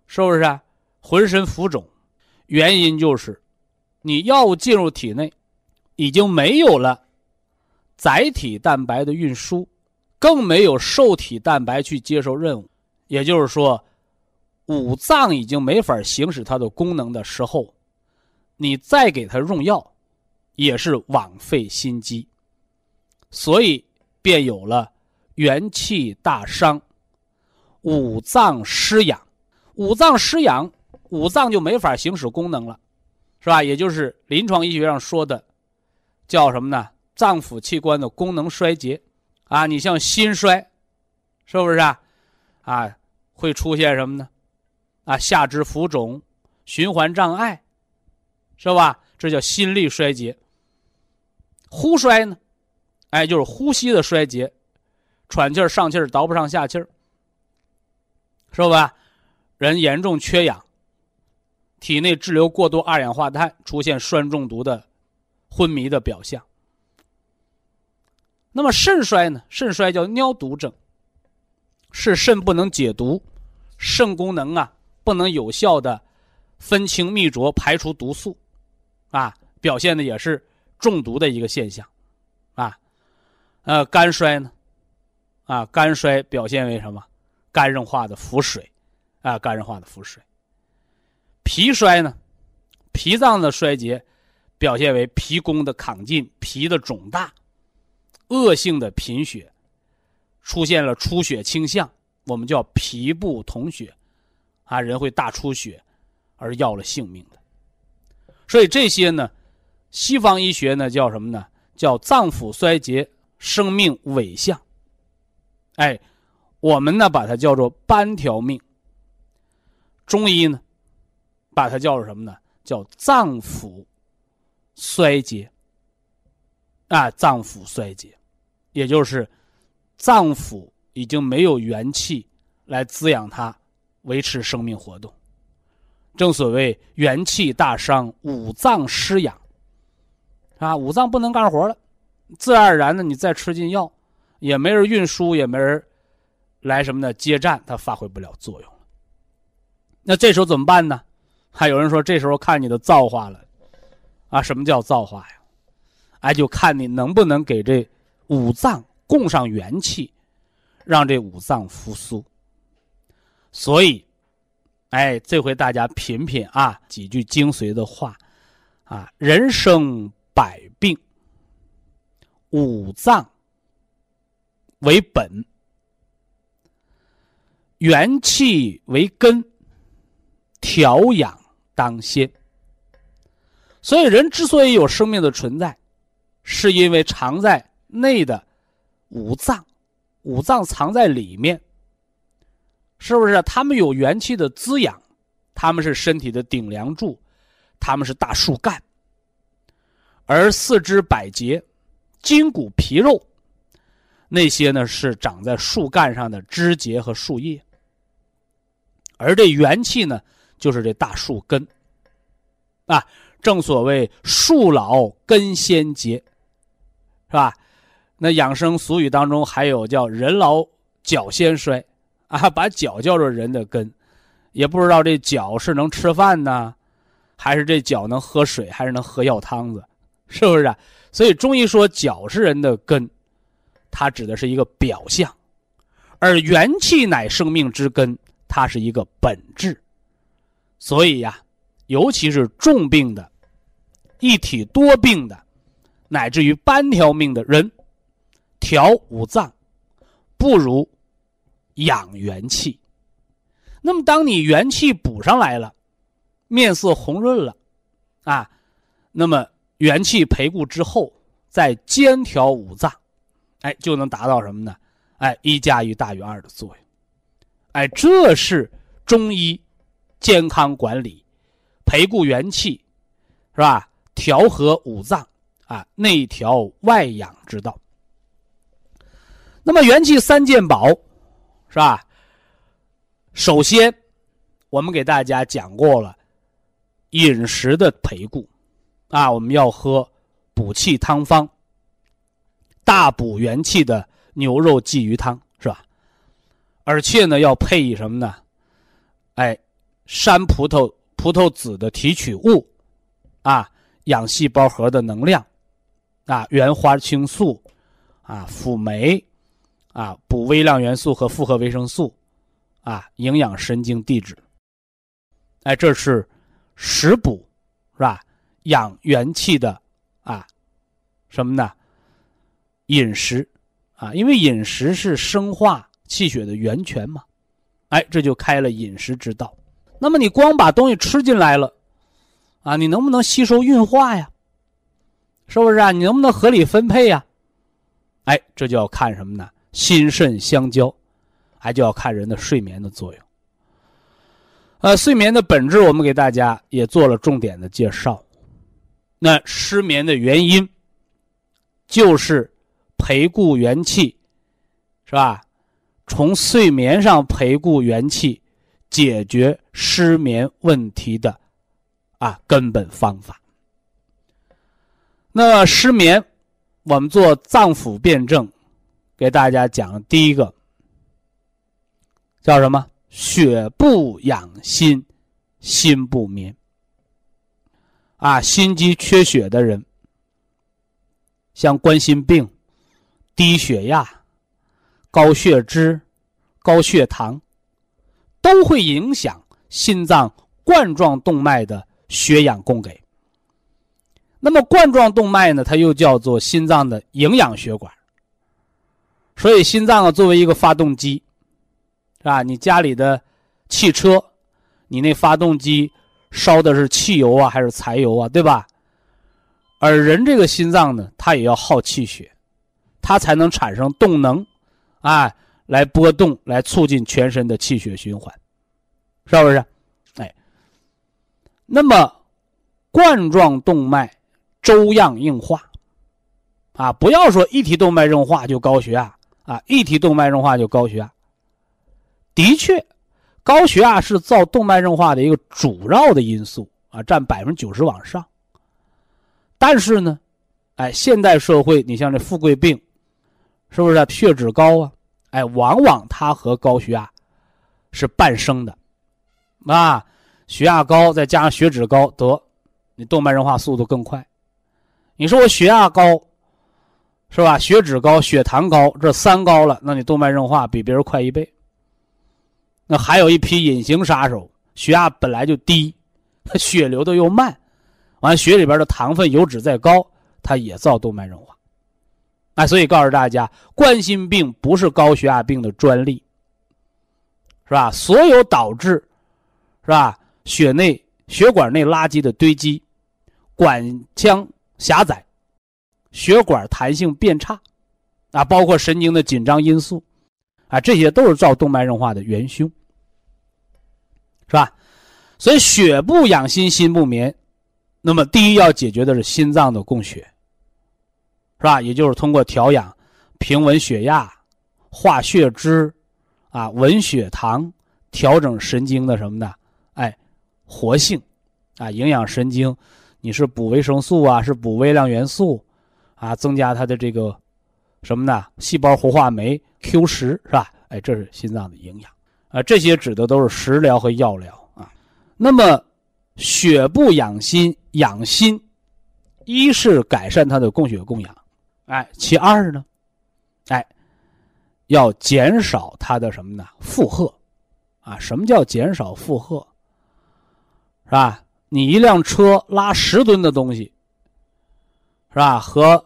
[0.07, 0.63] 是不是啊？
[1.01, 1.85] 浑身浮肿，
[2.45, 3.37] 原因就是
[4.07, 5.33] 你药物进入体内，
[5.95, 7.01] 已经没有了
[7.97, 9.67] 载体蛋白的运输，
[10.19, 12.69] 更没有受体蛋白去接受任务。
[13.07, 13.83] 也就是说，
[14.67, 17.73] 五脏已经没法行使它的功能的时候。
[18.57, 19.91] 你再给它用药，
[20.53, 22.27] 也是枉费心机，
[23.31, 23.83] 所以
[24.21, 24.91] 便有了
[25.33, 26.79] 元气大伤、
[27.81, 29.19] 五脏失养。
[29.73, 30.71] 五脏失养，
[31.09, 32.79] 五脏就没法行使功能了，
[33.45, 33.62] 是吧？
[33.62, 35.45] 也就是临床医学上说的，
[36.27, 36.89] 叫什么呢？
[37.15, 38.99] 脏腑器官的功能衰竭
[39.43, 39.67] 啊！
[39.67, 40.67] 你像心衰，
[41.45, 42.01] 是不是啊？
[42.63, 42.97] 啊，
[43.34, 44.27] 会出现什么呢？
[45.03, 46.19] 啊，下肢浮肿、
[46.65, 47.62] 循环障碍。
[48.58, 48.99] 是吧？
[49.15, 50.36] 这叫心力衰竭。
[51.69, 52.36] 呼衰呢？
[53.12, 54.51] 哎，就是呼吸的衰竭，
[55.29, 56.89] 喘气儿、上气儿倒不上下气儿，
[58.51, 58.95] 是吧？
[59.60, 60.64] 人严重缺氧，
[61.86, 64.84] 体内滞留过多二氧化碳，出现酸中毒的
[65.48, 66.43] 昏迷的表象。
[68.52, 69.43] 那么肾衰呢？
[69.50, 70.74] 肾衰叫尿毒症，
[71.91, 73.21] 是肾不能解毒，
[73.78, 76.02] 肾功能啊不能有效的
[76.58, 78.36] 分清泌浊，排除毒素。
[79.12, 80.43] 啊，表现的也是
[80.80, 81.88] 中毒的一个现象，
[82.56, 82.76] 啊，
[83.62, 84.52] 呃，肝衰呢，
[85.43, 87.06] 啊，肝衰表现为什么？
[87.52, 88.71] 肝硬化的腹水，
[89.21, 90.24] 啊，肝硬化的腹水。
[91.45, 92.17] 脾衰呢，
[92.91, 94.03] 脾脏的衰竭，
[94.58, 97.31] 表现为脾功的亢进，脾的肿大，
[98.27, 99.49] 恶性的贫血，
[100.41, 101.89] 出现了出血倾向，
[102.25, 103.93] 我们叫脾不统血，
[104.63, 105.81] 啊，人会大出血，
[106.36, 107.39] 而要了性命的。
[108.47, 109.29] 所以这些呢，
[109.91, 111.45] 西方医学呢叫什么呢？
[111.75, 114.60] 叫脏腑衰竭、生命伪象。
[115.75, 115.99] 哎，
[116.60, 118.60] 我们呢把它叫做半条命。
[120.05, 120.60] 中医呢，
[121.55, 122.37] 把它叫做什么呢？
[122.63, 123.83] 叫脏腑
[124.75, 125.49] 衰竭。
[126.87, 128.15] 啊，脏腑衰竭，
[128.73, 129.27] 也就是
[129.97, 132.27] 脏腑已经没有元气
[132.65, 133.57] 来滋养它，
[134.03, 135.11] 维持生命活动。
[136.15, 139.35] 正所谓元气大伤，五脏失养，
[140.59, 141.75] 啊，五脏不能干活了，
[142.37, 143.91] 自然而然的，你再吃进药，
[144.39, 145.83] 也没人运输，也没人
[146.61, 148.71] 来什么呢接站，它发挥不了作用。
[150.03, 151.01] 那这时候怎么办呢？
[151.57, 153.39] 还有人说，这时候看你的造化了，
[154.27, 155.39] 啊，什么叫造化呀？
[156.19, 157.87] 哎，就看你能不能给这
[158.27, 160.11] 五脏供上元气，
[160.83, 162.21] 让这五脏复苏。
[163.53, 164.05] 所以，
[164.89, 168.17] 哎，这回大家品品啊，几句精髓的话，
[168.83, 170.97] 啊，人生百病，
[172.49, 173.25] 五脏
[174.79, 175.45] 为本，
[177.77, 179.41] 元气为根。
[180.61, 181.39] 调养
[181.75, 182.31] 当先，
[183.81, 185.77] 所以人之所以有生命的存在，
[186.41, 188.41] 是因为藏在内的
[189.09, 189.63] 五脏，
[190.21, 191.61] 五脏藏在里面，
[192.97, 193.41] 是不是？
[193.41, 194.99] 他们有元气的滋养，
[195.53, 197.19] 他们是身体的顶梁柱，
[197.77, 198.81] 他们是大树干，
[200.25, 201.61] 而四肢百节、
[202.21, 203.21] 筋骨皮肉，
[204.29, 207.61] 那些呢是长在树干上的枝节和树叶，
[209.17, 210.21] 而这元气呢？
[210.57, 211.65] 就是这大树根，
[212.85, 213.03] 啊，
[213.41, 216.15] 正所谓树老根先结，
[217.27, 217.53] 是吧？
[218.17, 220.65] 那养生俗语当中还有叫人老
[221.03, 221.83] 脚先衰，
[222.27, 223.91] 啊，把脚叫做人的根，
[224.53, 226.73] 也不知道这脚是能吃饭呢，
[227.35, 229.83] 还是这脚能喝水，还是能喝药汤子，
[230.27, 230.63] 是不是？
[230.63, 230.77] 啊？
[231.11, 233.09] 所以中医说脚是人的根，
[233.91, 235.33] 它指的是一个表象，
[236.19, 239.79] 而元气乃生命之根，它是一个本质。
[240.77, 241.39] 所以呀，
[241.88, 243.31] 尤其是重病的、
[244.19, 245.43] 一体多病的，
[246.07, 247.71] 乃至于半条命的人，
[248.59, 249.51] 调五脏
[250.38, 250.88] 不如
[251.75, 252.79] 养元气。
[253.81, 255.73] 那么，当你元气补上来了，
[256.47, 257.55] 面色红润了，
[258.23, 258.49] 啊，
[259.11, 261.11] 那么元气培固之后，
[261.49, 262.91] 再兼调五脏，
[263.61, 264.75] 哎，就能达到什么呢？
[265.17, 266.77] 哎，一加一大于二的作用。
[267.71, 268.69] 哎，这是
[269.05, 269.59] 中医。
[270.25, 271.23] 健康管理，
[271.85, 272.81] 培固元气，
[273.53, 273.88] 是吧？
[274.15, 275.23] 调和五脏
[275.67, 277.79] 啊，内调外养之道。
[279.61, 280.88] 那么元气三件宝，
[281.69, 282.03] 是吧？
[283.33, 283.93] 首先，
[284.71, 286.17] 我们给大家讲过了
[287.11, 288.49] 饮食的培固
[289.09, 290.09] 啊，我们要喝
[290.55, 291.47] 补气汤方，
[292.83, 295.85] 大补元气的牛肉鲫鱼汤，是吧？
[296.83, 298.35] 而且呢，要配以什么呢？
[299.35, 299.55] 哎。
[300.05, 302.65] 山葡萄葡萄籽的提取物，
[303.41, 303.69] 啊，
[304.05, 305.45] 养细胞核的能量，
[306.25, 307.61] 啊，原花青素，
[308.21, 309.23] 啊，辅酶，
[309.93, 312.15] 啊，补微量元素和复合维生素，
[312.81, 314.37] 啊，营养神经递质。
[315.63, 316.27] 哎，这是
[316.75, 317.43] 食补，
[317.93, 318.21] 是吧？
[318.63, 319.81] 养元气的
[320.21, 320.45] 啊，
[321.29, 321.71] 什么呢？
[322.87, 323.47] 饮食，
[323.95, 327.23] 啊，因为饮食是生化气血的源泉嘛。
[327.89, 329.55] 哎，这就开了饮食之道。
[329.99, 331.73] 那么你光把东西吃进来了，
[332.63, 334.29] 啊，你能不能吸收运化呀？
[335.47, 335.91] 是不是啊？
[335.91, 337.23] 你能不能合理分配呀？
[338.25, 339.49] 哎，这就要看什么呢？
[339.71, 340.93] 心肾相交，
[341.58, 343.21] 还就要看人的睡眠的作用。
[344.79, 348.21] 呃，睡眠的本质，我们给大家也做了重点的介绍。
[349.19, 350.67] 那失眠的原因，
[351.88, 352.51] 就是
[352.97, 354.15] 培固元气，
[355.05, 355.41] 是吧？
[356.08, 358.41] 从睡眠上培固元气。
[358.95, 361.38] 解决失眠问题的
[362.17, 363.41] 啊根本方法。
[365.34, 366.23] 那失眠，
[366.84, 368.49] 我们做脏腑辩证，
[369.17, 370.55] 给大家讲第一个
[372.41, 372.89] 叫什么？
[373.10, 375.05] 血不养心，
[375.60, 376.55] 心不眠。
[378.15, 379.84] 啊，心肌缺血的人，
[381.53, 382.49] 像冠心病、
[383.36, 384.10] 低血压、
[385.12, 385.99] 高血脂、
[386.60, 387.41] 高血糖。
[388.45, 390.31] 都会影响心脏
[390.63, 393.01] 冠状动脉的血氧供给。
[394.39, 395.63] 那么冠状动脉呢？
[395.63, 397.91] 它又叫做心脏的营养血管。
[399.36, 401.23] 所以心脏啊，作为一个发动机，
[402.19, 402.43] 是吧？
[402.43, 403.19] 你家里的
[403.67, 404.23] 汽车，
[404.89, 405.91] 你那发动机
[406.29, 408.29] 烧的是汽油啊，还是柴油啊？
[408.29, 408.67] 对吧？
[409.79, 412.31] 而人这个心脏呢，它也要耗气血，
[413.01, 414.45] 它才能产生动能，
[415.01, 415.34] 啊。
[415.65, 418.34] 来波动，来促进全身的气血循环，
[419.25, 419.63] 是不是？
[420.15, 420.34] 哎，
[421.65, 422.13] 那么
[422.91, 424.12] 冠状动脉
[424.62, 425.62] 粥样硬化
[426.73, 431.12] 啊，不要说一提动脉硬化就高血压啊，一提动脉硬化就高血压。
[432.34, 432.86] 的确，
[433.43, 438.25] 高血压是造动脉硬化的一个主要的因素啊，占百分之九十往上。
[439.58, 440.19] 但是呢，
[440.75, 442.80] 哎，现代社会，你像这富贵病。
[443.71, 444.91] 是不是血脂高啊？
[445.36, 447.12] 哎，往往它和高血压
[447.91, 448.74] 是伴生的，
[449.67, 450.02] 啊，
[450.48, 452.41] 血压高再加上血脂高，得
[452.95, 454.26] 你动脉硬化速度更快。
[455.17, 456.17] 你说我血压高，
[457.30, 457.60] 是吧？
[457.60, 461.54] 血脂高、血糖高，这三高了，那你动脉硬化比别人快一倍。
[462.88, 465.93] 那还有一批隐形杀手，血压本来就低，
[466.45, 467.54] 他血流的又慢，
[468.21, 470.06] 完血里边的糖分、油脂再高，
[470.41, 471.54] 它也造动脉硬化。
[472.55, 476.23] 哎，所以告诉大家，冠心病不是高血压病的专利，
[477.67, 477.91] 是吧？
[477.91, 478.91] 所有导致，
[479.83, 480.17] 是吧？
[480.45, 482.81] 血内血管内垃圾的堆积，
[483.55, 485.25] 管腔狭窄，
[486.11, 487.59] 血管弹性变差，
[488.31, 490.01] 啊，包括神经的紧张因素，
[490.69, 492.71] 啊，这些都是造动脉硬化的元凶，
[494.47, 494.71] 是吧？
[495.37, 497.35] 所以血不养心，心不眠，
[497.99, 500.25] 那么第一要解决的是心脏的供血。
[501.57, 501.81] 是吧？
[501.81, 502.95] 也就是通过调养、
[503.39, 504.31] 平稳血压、
[504.89, 505.93] 化血脂，
[506.49, 507.71] 啊，稳血糖，
[508.11, 509.53] 调整神经的什么的，
[509.93, 510.15] 哎，
[510.65, 511.21] 活性，
[511.77, 512.75] 啊，营养神经，
[513.21, 515.63] 你是补维生素啊，是补微量元素，
[516.15, 517.35] 啊，增加它的这个
[518.03, 518.45] 什么呢？
[518.59, 520.71] 细胞活化酶 Q 十是吧？
[520.89, 522.11] 哎，这是心脏的营养，
[522.49, 524.91] 啊，这些指的都是食疗和药疗啊。
[525.35, 525.83] 那么，
[526.37, 528.61] 血不养心，养心，
[529.45, 531.35] 一是改善它的供血供氧。
[531.86, 532.84] 哎，其二呢，
[533.67, 533.86] 哎，
[534.88, 536.67] 要减少它的什么呢？
[536.80, 537.32] 负荷，
[538.02, 539.65] 啊，什么叫减少负荷？
[541.06, 541.43] 是吧？
[541.69, 543.91] 你一辆车拉十吨的东西，
[545.30, 545.60] 是吧？
[545.60, 546.04] 和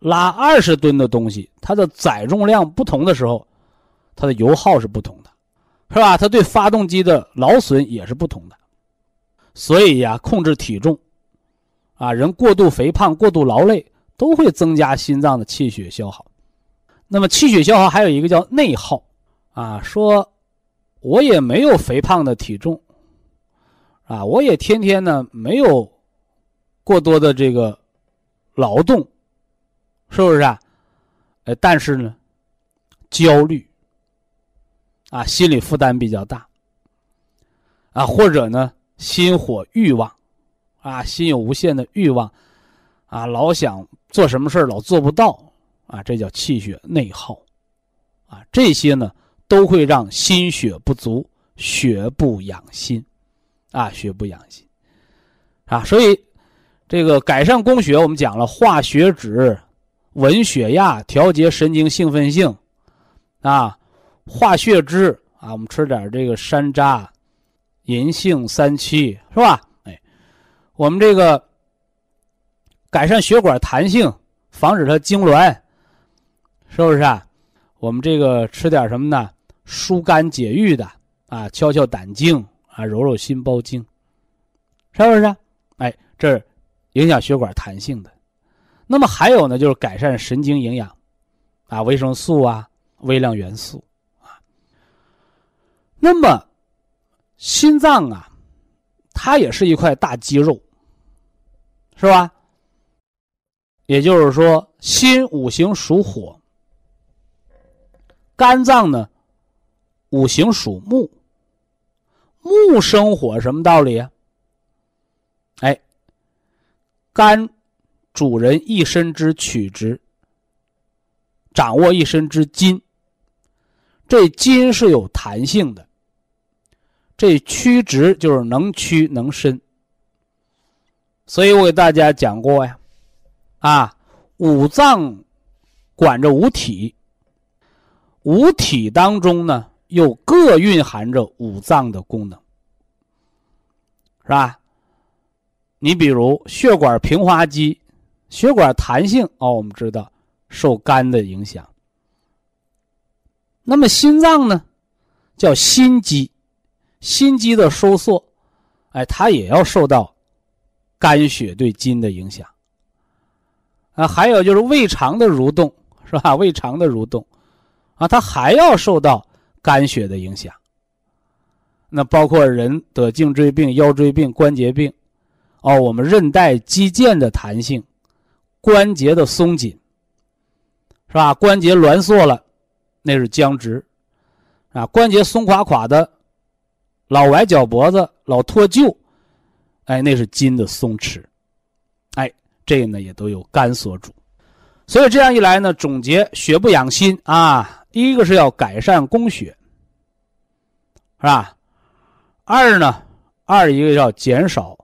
[0.00, 3.46] 拉二十吨的东西，它的载重量不同的时候，
[4.16, 5.30] 它的油耗是不同的，
[5.90, 6.16] 是吧？
[6.16, 8.56] 它对发动机的劳损也是不同的。
[9.54, 10.98] 所以呀，控制体重，
[11.94, 13.86] 啊，人过度肥胖、过度劳累。
[14.16, 16.24] 都会增加心脏的气血消耗，
[17.08, 19.02] 那么气血消耗还有一个叫内耗，
[19.52, 20.32] 啊，说
[21.00, 22.80] 我也没有肥胖的体重，
[24.04, 25.90] 啊，我也天天呢没有
[26.84, 27.76] 过多的这个
[28.54, 29.00] 劳动，
[30.10, 30.60] 是不是啊？
[31.44, 32.14] 呃，但是呢，
[33.10, 33.66] 焦虑，
[35.10, 36.46] 啊，心理负担比较大，
[37.92, 40.12] 啊，或者呢，心火欲望，
[40.80, 42.30] 啊，心有无限的欲望，
[43.06, 43.84] 啊，老想。
[44.12, 45.42] 做什么事老做不到，
[45.86, 47.40] 啊，这叫气血内耗，
[48.26, 49.10] 啊，这些呢
[49.48, 53.02] 都会让心血不足，血不养心，
[53.70, 54.66] 啊，血不养心，
[55.64, 56.14] 啊，所以
[56.86, 59.58] 这个改善供血，我们讲了化血脂、
[60.12, 62.54] 稳血压、调节神经兴奋性，
[63.40, 63.78] 啊，
[64.26, 67.06] 化血脂啊，我们吃点这个山楂、
[67.84, 69.58] 银杏、三七，是吧？
[69.84, 69.98] 哎，
[70.76, 71.42] 我们这个。
[72.92, 74.12] 改善血管弹性，
[74.50, 75.50] 防止它痉挛，
[76.68, 77.26] 是不是啊？
[77.78, 79.30] 我们这个吃点什么呢？
[79.64, 80.86] 疏肝解郁的
[81.26, 83.80] 啊，敲敲胆经啊，揉揉心包经，
[84.92, 85.36] 是不是？
[85.78, 86.38] 哎，这
[86.92, 88.12] 影响血管弹性的。
[88.86, 90.94] 那么还有呢，就是改善神经营养
[91.68, 93.82] 啊，维生素啊，微量元素
[94.20, 94.36] 啊。
[95.98, 96.46] 那么
[97.38, 98.30] 心脏啊，
[99.14, 100.60] 它也是一块大肌肉，
[101.96, 102.30] 是吧？
[103.86, 106.40] 也就是说，心五行属火，
[108.36, 109.08] 肝脏呢
[110.10, 111.10] 五行属木，
[112.40, 114.10] 木生火，什么道理啊？
[115.60, 115.80] 哎，
[117.12, 117.48] 肝
[118.14, 120.00] 主人一身之曲直，
[121.52, 122.80] 掌握一身之筋，
[124.08, 125.86] 这筋是有弹性的，
[127.16, 129.60] 这曲直就是能屈能伸，
[131.26, 132.78] 所以我给大家讲过呀。
[133.62, 133.94] 啊，
[134.38, 135.22] 五脏
[135.94, 136.92] 管着五体，
[138.24, 142.36] 五体当中呢，又各蕴含着五脏的功能，
[144.24, 144.58] 是吧？
[145.78, 147.80] 你比如血管平滑肌，
[148.30, 150.10] 血管弹性哦，我们知道
[150.48, 151.64] 受肝的影响。
[153.62, 154.64] 那么心脏呢，
[155.36, 156.28] 叫心肌，
[156.98, 158.24] 心肌的收缩，
[158.90, 160.12] 哎，它也要受到
[160.98, 162.44] 肝血对筋的影响。
[163.94, 165.72] 啊，还有就是胃肠的蠕动，
[166.04, 166.34] 是吧？
[166.34, 167.24] 胃肠的蠕动，
[167.96, 169.26] 啊，它还要受到
[169.60, 170.52] 肝血的影响。
[171.88, 174.90] 那包括人得颈椎病、腰椎病、关节病，
[175.60, 177.82] 哦，我们韧带、肌腱的弹性，
[178.62, 179.78] 关节的松紧，
[181.08, 181.34] 是吧？
[181.34, 182.42] 关节挛缩了，
[183.02, 183.84] 那是僵直，
[184.72, 186.10] 啊，关节松垮垮的，
[187.08, 188.96] 老崴脚脖子、老脱臼，
[189.84, 191.22] 哎，那是筋的松弛。
[192.64, 194.12] 这呢也都有肝所主，
[194.86, 199.56] 所以这样一来呢，总结血不养心啊，一个是要改善供血，
[201.20, 201.56] 是吧？
[202.44, 203.02] 二呢，
[203.44, 204.78] 二一个要减少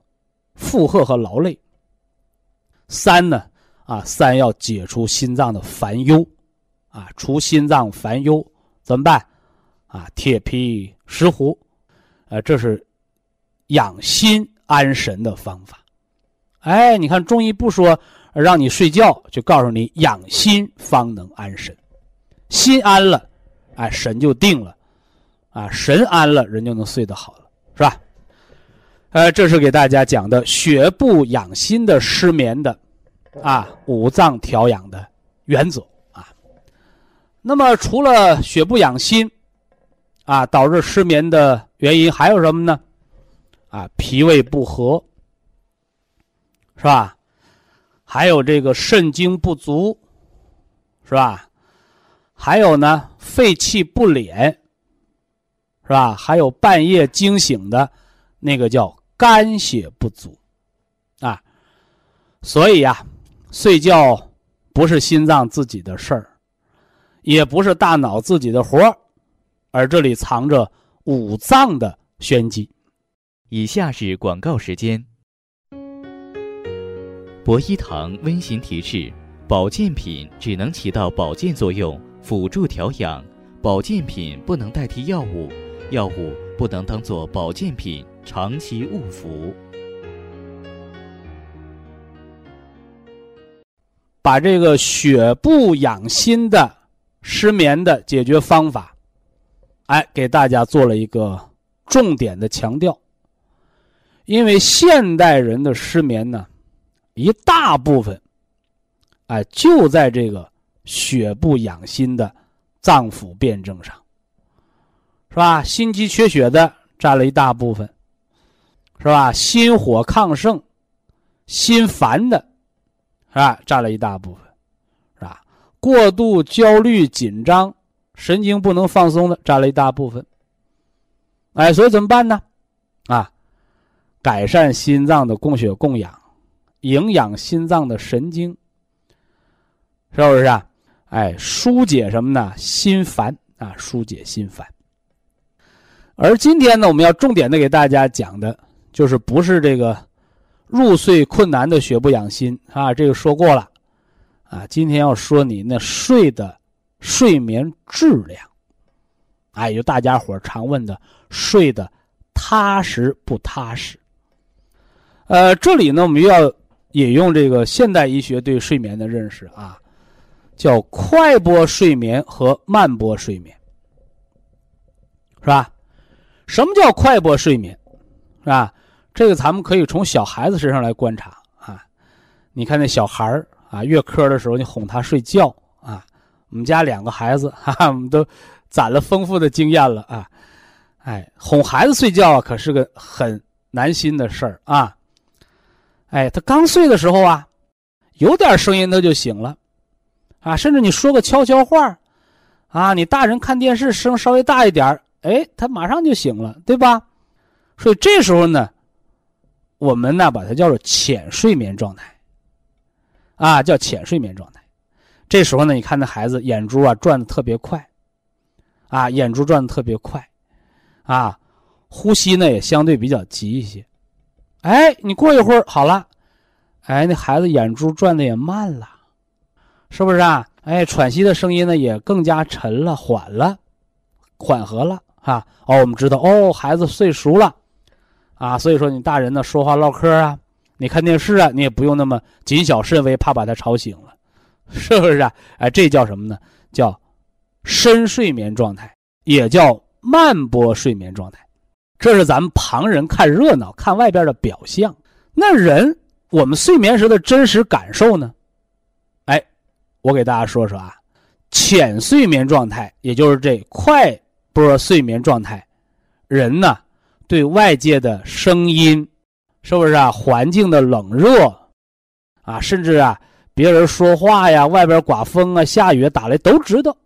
[0.55, 1.59] 负荷和劳累。
[2.89, 3.45] 三呢，
[3.85, 6.27] 啊，三要解除心脏的烦忧，
[6.89, 8.45] 啊，除心脏烦忧
[8.83, 9.25] 怎么办？
[9.87, 11.57] 啊，铁皮石斛，
[12.29, 12.85] 呃，这是
[13.69, 15.79] 养心安神的方法。
[16.61, 17.99] 哎，你看中医不说
[18.33, 21.77] 让你睡觉，就告诉你养心方能安神，
[22.49, 23.25] 心安了，
[23.77, 24.77] 哎，神就定了，
[25.51, 27.45] 啊，神安了，人就能睡得好了，
[27.75, 27.97] 是吧？
[29.11, 32.79] 呃，这是给大家讲的血不养心的失眠的，
[33.43, 35.07] 啊，五脏调养的
[35.47, 35.81] 原则
[36.13, 36.29] 啊。
[37.41, 39.31] 那么除了血不养心，
[40.25, 42.79] 啊，导致失眠的原因还有什么呢？
[43.71, 45.03] 啊，脾胃不和，
[46.79, 47.15] 是吧？
[48.05, 49.99] 还有这个肾精不足，
[51.05, 51.47] 是吧？
[52.33, 54.51] 还有呢，肺气不敛，
[55.83, 56.15] 是吧？
[56.15, 57.91] 还有半夜惊醒的，
[58.39, 60.39] 那个叫肝血不足，
[61.19, 61.43] 啊，
[62.43, 63.05] 所以呀，
[63.51, 64.31] 睡觉
[64.73, 66.31] 不是心脏自己的事儿，
[67.23, 68.97] 也不是大脑自己的活儿。
[69.73, 70.71] 而这里藏着
[71.05, 72.71] 五脏的玄机。
[73.49, 75.05] 以下是广告时间。
[77.49, 79.11] 博一堂温馨提示：
[79.49, 83.25] 保健品只能起到保健作用，辅助调养；
[83.63, 85.49] 保健品不能代替药物，
[85.91, 89.55] 药物不能当做保健品长期误服。
[94.21, 96.71] 把这个血不养心的
[97.23, 98.95] 失眠的解决方法。
[99.87, 101.41] 哎，给大家做了一个
[101.87, 102.99] 重点的强调，
[104.27, 106.47] 因为现代人的失眠呢，
[107.19, 108.21] 一大部分，
[109.27, 110.51] 哎，就在这个
[110.85, 112.33] 血不养心的
[112.81, 113.95] 脏腑辩证上，
[115.31, 115.63] 是吧？
[115.63, 117.89] 心肌缺血的占了一大部分，
[118.99, 119.33] 是吧？
[119.33, 120.63] 心火亢盛、
[121.47, 122.39] 心烦的，
[123.31, 123.61] 是吧？
[123.67, 124.43] 占了一大部分，
[125.19, 125.43] 是吧？
[125.81, 127.75] 过度焦虑紧张。
[128.15, 130.27] 神经不能放松的占了一大部分，
[131.53, 132.43] 哎，所以怎么办呢？
[133.07, 133.31] 啊，
[134.21, 136.13] 改善心脏的供血供氧，
[136.81, 138.57] 营养心脏的神经，
[140.13, 140.67] 是不是啊？
[141.07, 142.53] 哎，疏解什么呢？
[142.57, 144.67] 心烦啊，疏解心烦。
[146.17, 148.59] 而今天呢，我们要重点的给大家讲的，
[148.93, 149.97] 就是不是这个
[150.67, 153.69] 入睡困难的血不养心啊，这个说过了，
[154.45, 156.57] 啊，今天要说你那睡的。
[157.01, 158.43] 睡眠质量，
[159.53, 161.89] 哎，就大家伙常问的，睡得
[162.35, 163.97] 踏实不踏实？
[165.29, 166.53] 呃，这里呢，我们要
[166.93, 169.79] 引用这个现代医学对睡眠的认识啊，
[170.57, 173.57] 叫快波睡眠和慢波睡眠，
[175.41, 175.71] 是吧？
[176.47, 177.79] 什么叫快波睡眠？
[178.41, 178.73] 是吧？
[179.13, 181.85] 这个咱们可以从小孩子身上来观察啊。
[182.53, 186.05] 你看那小孩儿啊，月科的时候，你哄他睡觉啊。
[186.51, 188.27] 我们家两个孩子，哈哈，我们都
[188.71, 190.27] 攒了丰富的经验了啊！
[191.05, 193.39] 哎，哄孩子睡觉啊，可是个很
[193.71, 194.97] 难心的事儿啊！
[196.11, 197.47] 哎，他刚睡的时候啊，
[198.15, 199.57] 有点声音他就醒了，
[200.41, 201.99] 啊，甚至你说个悄悄话
[202.69, 207.03] 啊，你大人看电视声稍微大一点哎，他马上就醒了，对吧？
[207.77, 208.71] 所以这时候呢，
[209.79, 212.17] 我们呢把它叫做浅睡眠状态，
[213.37, 214.63] 啊，叫浅睡眠状态。
[215.29, 217.87] 这时候呢，你看那孩子眼珠啊转的特别快，
[218.89, 220.27] 啊，眼珠转的特别快，
[221.03, 221.39] 啊，
[221.89, 223.85] 呼吸呢也相对比较急一些。
[224.63, 226.07] 哎，你过一会儿好了，
[226.87, 228.89] 哎，那孩子眼珠转的也慢了，
[229.91, 230.47] 是不是啊？
[230.63, 233.57] 哎，喘息的声音呢也更加沉了、缓了、
[234.39, 235.47] 缓和了啊。
[235.67, 237.55] 哦，我们知道哦，孩子睡熟了，
[238.35, 240.39] 啊，所以说你大人呢说话唠嗑啊，
[240.77, 244.15] 你看电视啊，你也不用那么谨小慎微，怕把他吵醒了。
[244.71, 245.33] 是不是啊？
[245.57, 246.37] 哎，这叫什么呢？
[246.73, 247.01] 叫
[247.65, 248.95] 深睡眠状态，
[249.25, 251.39] 也叫慢波睡眠状态。
[251.99, 254.95] 这是咱们旁人看热闹、看外边的表象。
[255.35, 255.97] 那人
[256.31, 258.33] 我们睡眠时的真实感受呢？
[259.25, 259.43] 哎，
[260.03, 260.95] 我给大家说说啊，
[261.51, 264.19] 浅睡眠状态，也就是这快
[264.53, 265.67] 波睡眠状态，
[266.27, 266.79] 人呢
[267.27, 269.07] 对外界的声音，
[269.63, 270.11] 是不是啊？
[270.11, 271.53] 环境的冷热
[272.43, 273.21] 啊，甚至啊。
[273.55, 276.97] 别人说话呀，外边刮风啊、下雨、打雷都知道，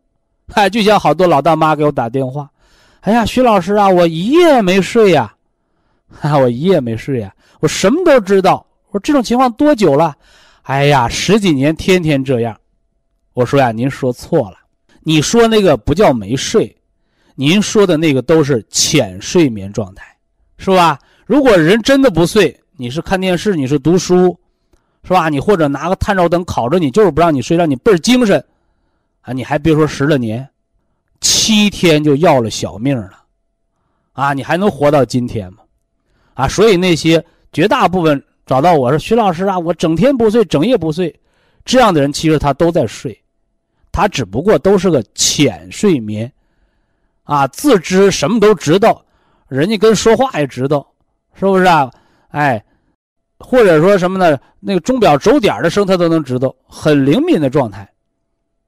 [0.49, 2.51] 嗨，就像好多老大妈给我打电话，
[3.03, 5.35] 哎呀，徐老师啊，我一夜没睡呀，
[6.09, 8.65] 哈，我一夜没睡呀，我什么都知道。
[8.91, 10.15] 我说这种情况多久了？
[10.63, 12.57] 哎呀，十几年，天天这样，
[13.33, 14.57] 我说呀，您说错了，
[15.01, 16.77] 你说那个不叫没睡，
[17.35, 20.17] 您说的那个都是浅睡眠状态，
[20.57, 20.97] 是吧？
[21.27, 24.39] 如果人真的不睡，你是看电视，你是读书，
[25.03, 25.29] 是吧？
[25.29, 28.45] 你或者拿个探照灯烤着你，就是不让你睡，让你倍儿精神，
[29.23, 30.49] 啊，你还别说十来年，
[31.23, 33.25] 七天就要了小命了，
[34.13, 35.61] 啊，你还能活到今天吗？
[36.35, 41.19] 啊，所以那些绝大部分找到我说徐老师啊，我整天不睡，整夜不睡，
[41.65, 43.19] 这样的人其实他都在睡，
[43.93, 46.31] 他只不过都是个浅睡眠，
[47.23, 49.05] 啊，自知什么都知道，
[49.49, 50.87] 人家跟说话也知道，
[51.35, 51.91] 是不是啊？
[52.31, 52.65] 哎，
[53.39, 54.37] 或者说什么呢？
[54.59, 57.89] 那个钟表走点的声他都能知道，很灵敏的状态。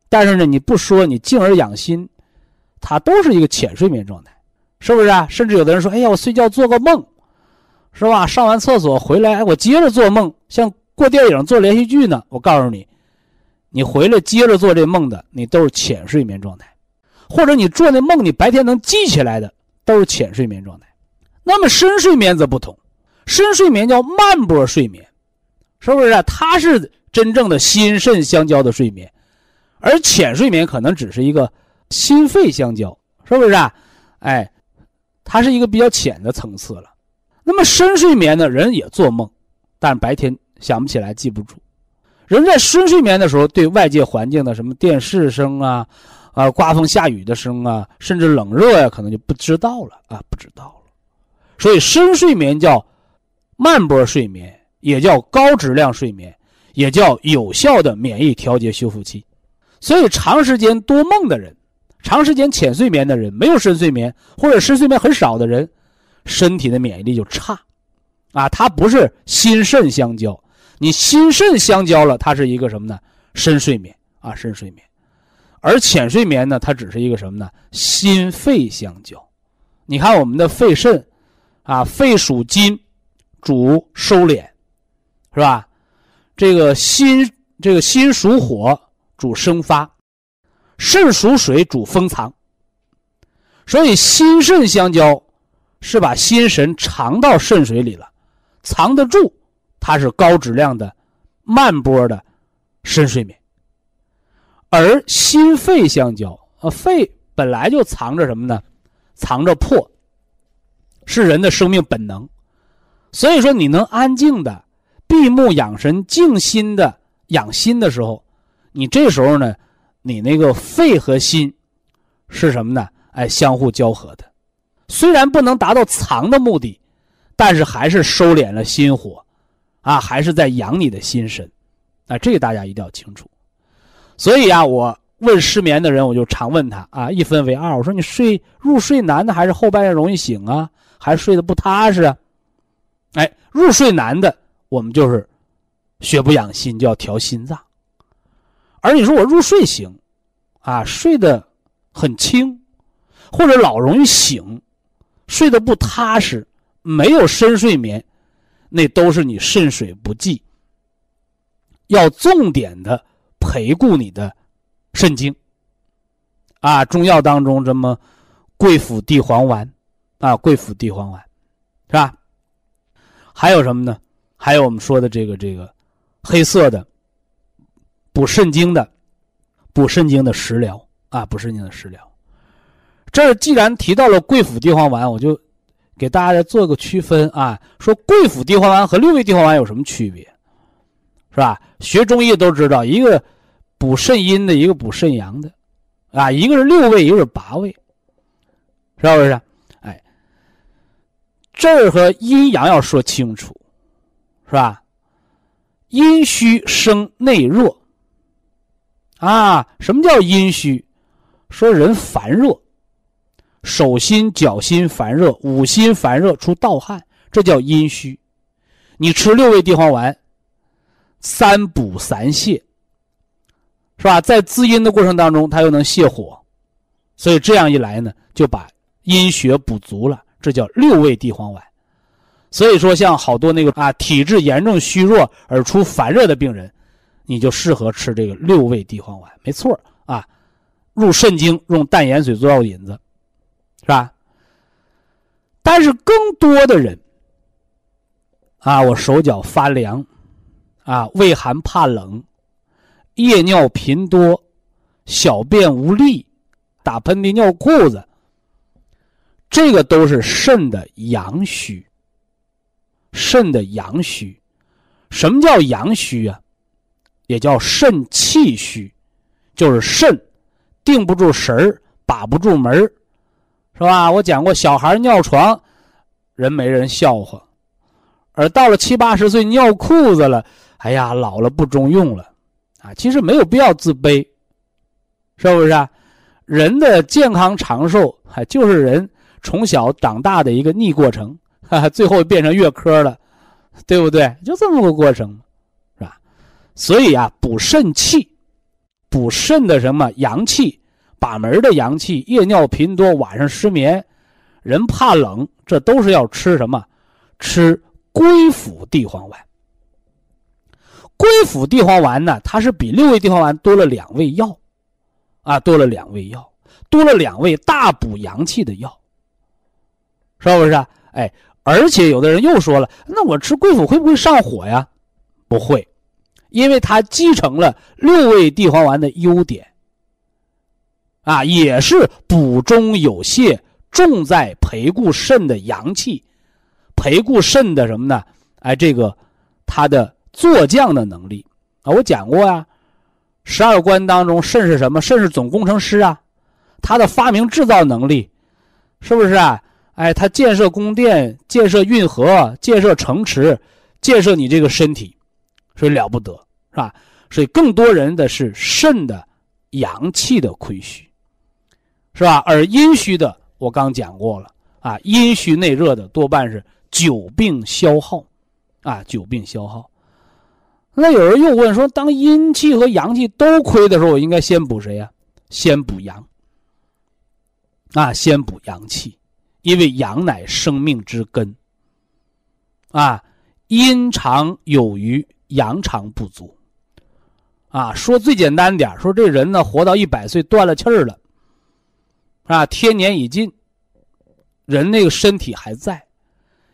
[0.08, 2.08] 但是呢，你不说，你静而养心，
[2.86, 4.30] 它都是一个浅睡眠状态，
[4.78, 5.26] 是不是啊？
[5.30, 7.02] 甚至有的人说：“哎呀，我睡觉做个梦。”
[7.96, 8.26] 是吧？
[8.26, 12.22] 上完厕所回来，我接着做梦，像过电影、做连续剧呢。
[12.28, 12.86] 我告诉你，
[13.70, 16.66] 你回来接着做这梦的，你都是浅睡眠状态；
[17.26, 19.50] 或者你做那梦，你白天能记起来的，
[19.86, 20.86] 都是浅睡眠状态。
[21.42, 22.76] 那么深睡眠则不同，
[23.26, 25.06] 深睡眠叫慢波睡眠，
[25.80, 26.20] 是不是啊？
[26.22, 29.10] 它是真正的心肾相交的睡眠，
[29.78, 31.50] 而浅睡眠可能只是一个
[31.94, 32.90] 心肺相交，
[33.24, 33.52] 是不是？
[33.52, 33.72] 啊？
[34.18, 34.50] 哎，
[35.22, 36.92] 它是一个比较浅的层次了。
[37.44, 39.30] 那么深睡眠呢，人也做梦，
[39.78, 41.56] 但是白天想不起来，记不住。
[42.26, 45.86] 人在深睡眠的时候，对外界环境的什么电视声啊、
[46.32, 50.90] 啊刮风下雨的声啊，甚至冷热呀，可能就不知道了啊，不知道了。
[51.58, 52.84] 所以深睡眠叫
[53.56, 56.34] 慢波睡眠，也叫高质量睡眠，
[56.72, 59.24] 也叫有效的免疫调节修复期。
[59.80, 61.54] 所以长时间多梦的人，
[62.04, 65.68] 长时间浅睡眠的人，没有深睡眠或者深睡眠很少的人。
[66.26, 67.60] 身体的免疫力就差，
[68.32, 70.42] 啊，它不是心肾相交，
[70.78, 72.98] 你心肾相交了，它是一个什么呢？
[73.34, 74.82] 深睡眠啊，深睡眠，
[75.60, 77.50] 而浅睡眠呢，它只是一个什么呢？
[77.72, 79.22] 心肺相交。
[79.84, 81.06] 你看我们的肺肾，
[81.64, 82.78] 啊，肺属金，
[83.42, 84.46] 主收敛，
[85.34, 85.68] 是吧？
[86.34, 87.30] 这个心，
[87.60, 88.80] 这个心属火，
[89.18, 89.93] 主生发，
[90.78, 92.32] 肾属水，主封藏。
[93.66, 95.22] 所以心肾相交。
[95.86, 98.10] 是把心神藏到肾水里了，
[98.62, 99.30] 藏得住，
[99.78, 100.90] 它是高质量的、
[101.42, 102.24] 慢波的
[102.84, 103.38] 深睡眠。
[104.70, 108.62] 而心肺相交，呃，肺本来就藏着什么呢？
[109.14, 109.86] 藏着魄，
[111.04, 112.26] 是人的生命本能。
[113.12, 114.64] 所以说，你能安静的
[115.06, 118.24] 闭目养神、静心的养心的时候，
[118.72, 119.54] 你这时候呢，
[120.06, 121.52] 你那个肺和心
[122.28, 122.86] 是什么呢？
[123.12, 124.24] 哎，相互交合的。
[124.88, 126.78] 虽然不能达到藏的目的，
[127.36, 129.24] 但是还是收敛了心火，
[129.80, 131.50] 啊，还是在养你的心神，
[132.06, 133.26] 啊，这个大家一定要清楚。
[134.18, 142.14] 所以啊，我问失眠的人，我就常问他啊，一分为二，我说你睡入睡难的还是后半夜容易醒啊，还是睡得不踏实啊？
[143.14, 144.36] 哎，入睡难的，
[144.68, 145.26] 我们就是
[146.00, 147.58] 血不养心，就要调心脏。
[148.84, 149.98] 而你说我入睡行，
[150.60, 151.42] 啊，睡得
[151.90, 152.60] 很轻，
[153.32, 154.60] 或者老容易醒。
[155.26, 156.46] 睡得不踏实，
[156.82, 158.04] 没有深睡眠，
[158.68, 160.42] 那都是你肾水不济。
[161.86, 163.02] 要重点的
[163.40, 164.30] 培固你的
[164.92, 165.34] 肾精。
[166.60, 167.98] 啊，中药当中什么
[168.58, 169.66] 桂附地黄丸，
[170.18, 171.24] 啊，桂附地黄丸，
[171.86, 172.14] 是吧？
[173.32, 173.98] 还有什么呢？
[174.36, 175.74] 还有我们说的这个这个
[176.22, 176.86] 黑色的
[178.14, 178.88] 补肾精的
[179.72, 182.00] 补肾精的食疗啊，补肾精的食疗。
[183.12, 185.38] 这既然提到了桂附地黄丸，我就
[185.98, 187.60] 给大家做个区分啊。
[187.78, 190.22] 说桂附地黄丸和六味地黄丸有什么区别，
[191.32, 191.60] 是吧？
[191.80, 193.22] 学中医都知道，一个
[193.78, 195.52] 补肾阴的，一个补肾阳的，
[196.12, 197.70] 啊，一个是六味，一个是八味，
[198.98, 199.40] 是不是？
[199.80, 200.00] 哎，
[201.52, 203.54] 这儿和阴阳要说清楚，
[204.46, 204.80] 是吧？
[205.88, 207.76] 阴虚生内热，
[209.24, 210.84] 啊，什么叫阴虚？
[211.50, 212.58] 说人烦热。
[213.62, 217.02] 手心脚心烦热，五心烦热出盗汗，
[217.32, 218.18] 这叫阴虚。
[218.98, 220.14] 你吃六味地黄丸，
[221.20, 222.60] 三补三泻，
[223.96, 224.20] 是吧？
[224.20, 226.38] 在滋阴的过程当中，它又能泻火，
[227.16, 228.68] 所以这样一来呢，就把
[229.04, 231.64] 阴血补足了，这叫六味地黄丸。
[232.50, 236.70] 所以说，像好多那个啊，体质严重虚弱而出烦热的病人，
[237.24, 240.26] 你就适合吃这个六味地黄丸，没错啊。
[240.92, 242.98] 入肾经，用淡盐水做药引子。
[243.80, 244.10] 是吧？
[245.60, 246.98] 但是更多的人，
[248.58, 250.04] 啊，我手脚发凉，
[250.84, 252.24] 啊，畏寒怕冷，
[253.16, 254.42] 夜尿频多，
[255.04, 256.26] 小便无力、
[256.82, 258.06] 打喷嚏、尿裤子，
[259.50, 261.86] 这个都是肾的阳虚。
[263.12, 264.40] 肾的阳虚，
[265.10, 266.40] 什么叫阳虚啊？
[267.26, 268.92] 也叫肾气虚，
[269.54, 270.20] 就是肾
[270.84, 272.80] 定不住神儿，把不住门儿，
[273.74, 274.10] 是吧？
[274.10, 275.58] 我讲过，小孩尿床，
[276.34, 277.42] 人没人笑话，
[278.32, 280.44] 而到了七八十岁尿裤子了，
[280.78, 282.30] 哎呀，老了不中用了，
[282.80, 284.26] 啊，其实没有必要自卑，
[285.36, 285.88] 是不是啊？
[286.44, 289.08] 人的健康长寿，还就是人
[289.42, 293.18] 从小长大的一个逆过程，哈哈，最后变成月科了，
[293.86, 294.36] 对不对？
[294.44, 295.40] 就这么个过程。
[296.74, 298.28] 所以啊，补肾气，
[299.08, 300.80] 补肾的什么阳气，
[301.18, 304.04] 把门的阳气，夜尿频多，晚上失眠，
[304.62, 306.84] 人怕冷，这都是要吃什么？
[307.38, 307.80] 吃
[308.12, 309.40] 归附地黄丸。
[311.16, 314.58] 归附地黄丸呢，它是比六味地黄丸多了两味药，
[315.42, 316.52] 啊，多了两味药，
[316.90, 318.98] 多了两味大补阳气的药，
[320.40, 320.72] 是不是？
[320.72, 324.88] 啊哎，而且有的人又说了，那我吃归附会不会上火呀？
[325.46, 325.86] 不会。
[326.54, 329.66] 因为它继承了六味地黄丸的优点，
[331.22, 333.58] 啊，也是补中有泻，
[333.90, 336.22] 重在培固肾的阳气，
[336.94, 338.22] 培固肾的什么呢？
[338.60, 339.16] 哎，这个
[339.66, 341.44] 它的做降的能力
[341.82, 342.64] 啊，我讲过啊，
[343.42, 345.00] 十二关当中，肾是什么？
[345.00, 346.20] 肾是总工程师啊，
[346.80, 348.30] 它的发明制造能力，
[349.00, 349.60] 是不是啊？
[349.94, 353.60] 哎，它建设宫殿，建设运河，建设城池，
[354.00, 355.13] 建设你这个身体，
[355.74, 356.32] 所以了不得。
[356.70, 356.92] 是吧？
[357.30, 359.24] 所以更多人的是肾的
[359.70, 361.08] 阳气的亏虚，
[362.14, 362.38] 是吧？
[362.46, 368.24] 而阴虚的，我刚讲过了啊，阴虚内热的多半是久病消耗，
[368.82, 369.88] 啊，久病消耗。
[370.94, 375.08] 那有人又问说，当阴气和阳气都亏的时候，我应该先补谁呀？
[375.50, 376.26] 先补阳，
[377.92, 379.16] 啊，先补阳气，
[379.62, 381.54] 因为阳乃生命之根。
[382.90, 383.22] 啊，
[383.68, 386.56] 阴长有余，阳长不足。
[387.68, 391.18] 啊，说最简单点说这人呢活到一百岁断了气儿了，
[392.44, 393.52] 啊，天年已尽，
[394.64, 396.06] 人那个身体还在，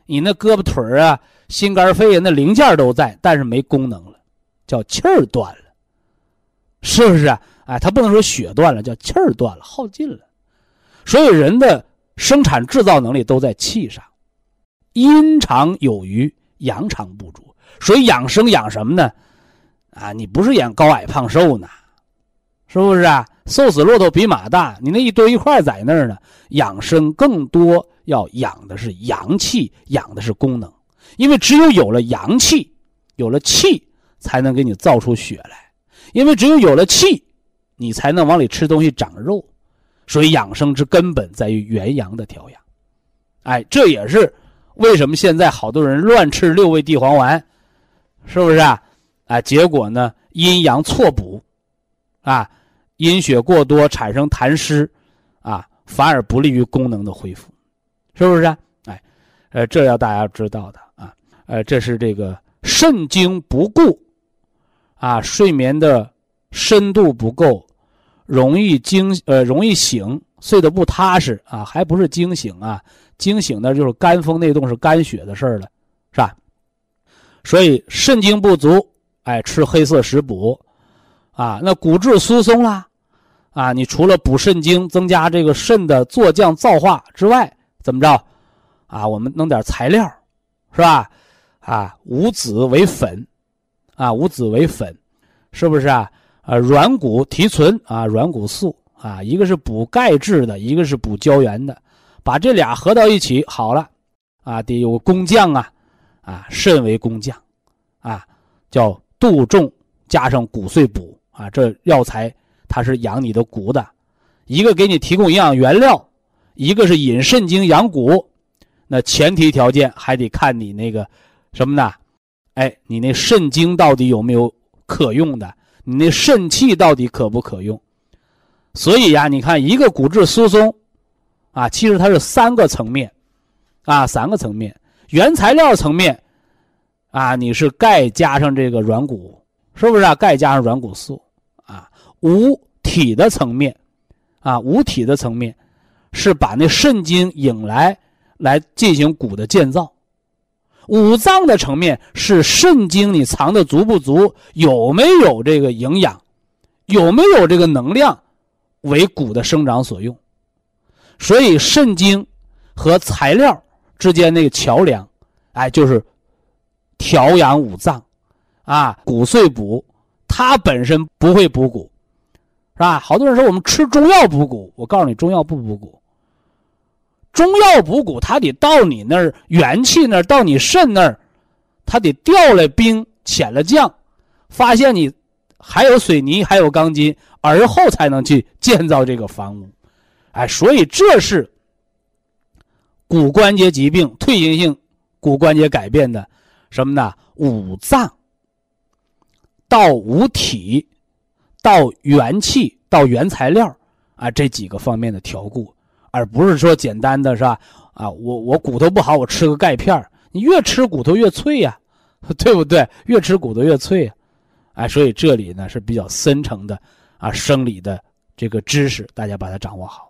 [0.05, 1.19] 你那胳膊腿儿啊、
[1.49, 4.21] 心肝肺啊那零件都在，但是没功能了，
[4.67, 5.65] 叫气儿断了，
[6.83, 7.41] 是不是啊？
[7.65, 10.19] 哎，他不能说血断了，叫气儿断了，耗尽了。
[11.07, 11.83] 所以人的
[12.19, 14.05] 生产制造能力都在气上，
[14.93, 17.50] 阴长有余，阳长不足，
[17.81, 19.11] 所以养生养什么呢？
[19.91, 21.67] 啊，你不是养高矮胖瘦呢，
[22.69, 23.27] 是不是啊？
[23.47, 26.17] 瘦死骆驼比马大，你那一堆一块在那儿呢。
[26.51, 30.73] 养生更多要养的是阳气，养的是功能，
[31.17, 32.73] 因为只有有了阳气，
[33.17, 33.83] 有了气，
[34.21, 35.57] 才能给你造出血来。
[36.13, 37.25] 因为只有有了气，
[37.77, 39.45] 你才能往里吃东西长肉。
[40.07, 42.61] 所以养生之根本在于元阳的调养。
[43.43, 44.33] 哎，这也是
[44.75, 47.43] 为什么现在好多人乱吃六味地黄丸，
[48.27, 48.81] 是不是啊？
[49.27, 51.41] 啊，结果呢，阴阳错补，
[52.23, 52.49] 啊，
[52.97, 54.91] 阴血过多产生痰湿，
[55.41, 57.51] 啊，反而不利于功能的恢复，
[58.15, 58.45] 是不是？
[58.87, 59.01] 哎，
[59.51, 61.15] 呃，这要大家知道的啊，
[61.47, 63.97] 呃，这是这个肾精不固，
[64.95, 66.13] 啊，睡眠的
[66.51, 67.65] 深度不够，
[68.27, 72.83] 容易惊呃容易醒，睡得不踏实啊，还不是惊醒啊，
[73.17, 75.69] 惊醒的就是肝风内动是肝血的事儿了，
[76.13, 76.37] 是吧？
[77.45, 78.87] 所以肾精不足。
[79.25, 80.59] 哎，吃黑色食补，
[81.33, 82.89] 啊，那骨质疏松啦，
[83.51, 88.25] 啊，你除了补肾精，增加这个肾的做降造化之外，怎么着？
[88.87, 90.03] 啊，我们弄点材料，
[90.73, 91.09] 是吧？
[91.61, 93.25] 啊，五子为粉，
[93.95, 94.97] 啊，五子为粉，
[95.53, 96.11] 是不是啊？
[96.41, 101.77] 啊，软骨提纯啊，软骨素啊，一个是补钙质的，一个是补胶原的，
[102.25, 103.89] 把这俩合到一起，好了，
[104.43, 105.71] 啊，得有工匠啊，
[106.31, 107.37] 啊，肾为工匠，
[108.01, 108.27] 啊，
[108.71, 109.01] 叫。
[109.21, 109.71] 杜仲
[110.09, 112.35] 加上骨碎补啊，这药材
[112.67, 113.87] 它是养你的骨的，
[114.47, 116.09] 一个给你提供营养原料，
[116.55, 118.27] 一个是引肾精养骨，
[118.87, 121.07] 那前提条件还得看你那个
[121.53, 121.93] 什么呢？
[122.55, 124.51] 哎，你那肾精到底有没有
[124.87, 125.55] 可用的？
[125.85, 127.79] 你那肾气到底可不可用？
[128.73, 130.75] 所以呀，你看一个骨质疏松
[131.53, 133.13] 啊，其实它是三个层面
[133.85, 134.75] 啊，三个层面，
[135.11, 136.21] 原材料层面。
[137.11, 139.37] 啊，你是钙加上这个软骨，
[139.75, 140.15] 是不是啊？
[140.15, 141.21] 钙加上软骨素，
[141.65, 141.91] 啊，
[142.21, 143.77] 五体的层面，
[144.39, 145.53] 啊，五体的层面，
[146.13, 147.99] 是把那肾精引来，
[148.39, 149.93] 来进行骨的建造。
[150.87, 156.23] 五脏的层面是肾精你藏的足不足，有没有这个营养，
[156.87, 158.17] 有没有这个能量
[158.83, 160.17] 为骨的生长所用？
[161.19, 162.25] 所以肾精
[162.77, 163.61] 和材料
[164.01, 165.07] 之间那个桥梁，
[165.53, 166.03] 哎，就是
[166.99, 168.03] 调养五脏，
[168.65, 169.85] 啊，骨髓补，
[170.27, 171.89] 它本身不会补骨，
[172.75, 172.99] 是吧？
[172.99, 176.01] 好多人说我们吃中药补骨，我告诉你，中药不补骨。
[177.33, 181.21] 中药补骨，它得到你那儿元气那儿，到你肾那儿，
[181.87, 183.95] 它得调了兵，遣了将，
[184.49, 185.13] 发现你
[185.59, 189.69] 还有水泥，还有钢筋，而后才能去建造这个房屋。
[190.33, 191.49] 哎，所以这是
[193.11, 194.79] 骨关节疾病、退行性
[195.19, 196.25] 骨关节改变的
[196.71, 197.13] 什么呢？
[197.35, 198.09] 五脏
[199.69, 200.87] 到五体，
[201.61, 203.77] 到元气，到原材料
[204.15, 205.75] 啊，这几个方面的调固，
[206.13, 207.59] 而不是说简单的是吧？
[207.95, 211.77] 啊，我我骨头不好，我吃个钙片你越吃骨头越脆呀，
[212.39, 212.89] 对不对？
[213.07, 214.15] 越吃骨头越脆呀，
[214.75, 216.81] 哎，所以这里呢是比较深层的
[217.19, 218.01] 啊生理的
[218.37, 220.10] 这个知识，大家把它掌握好。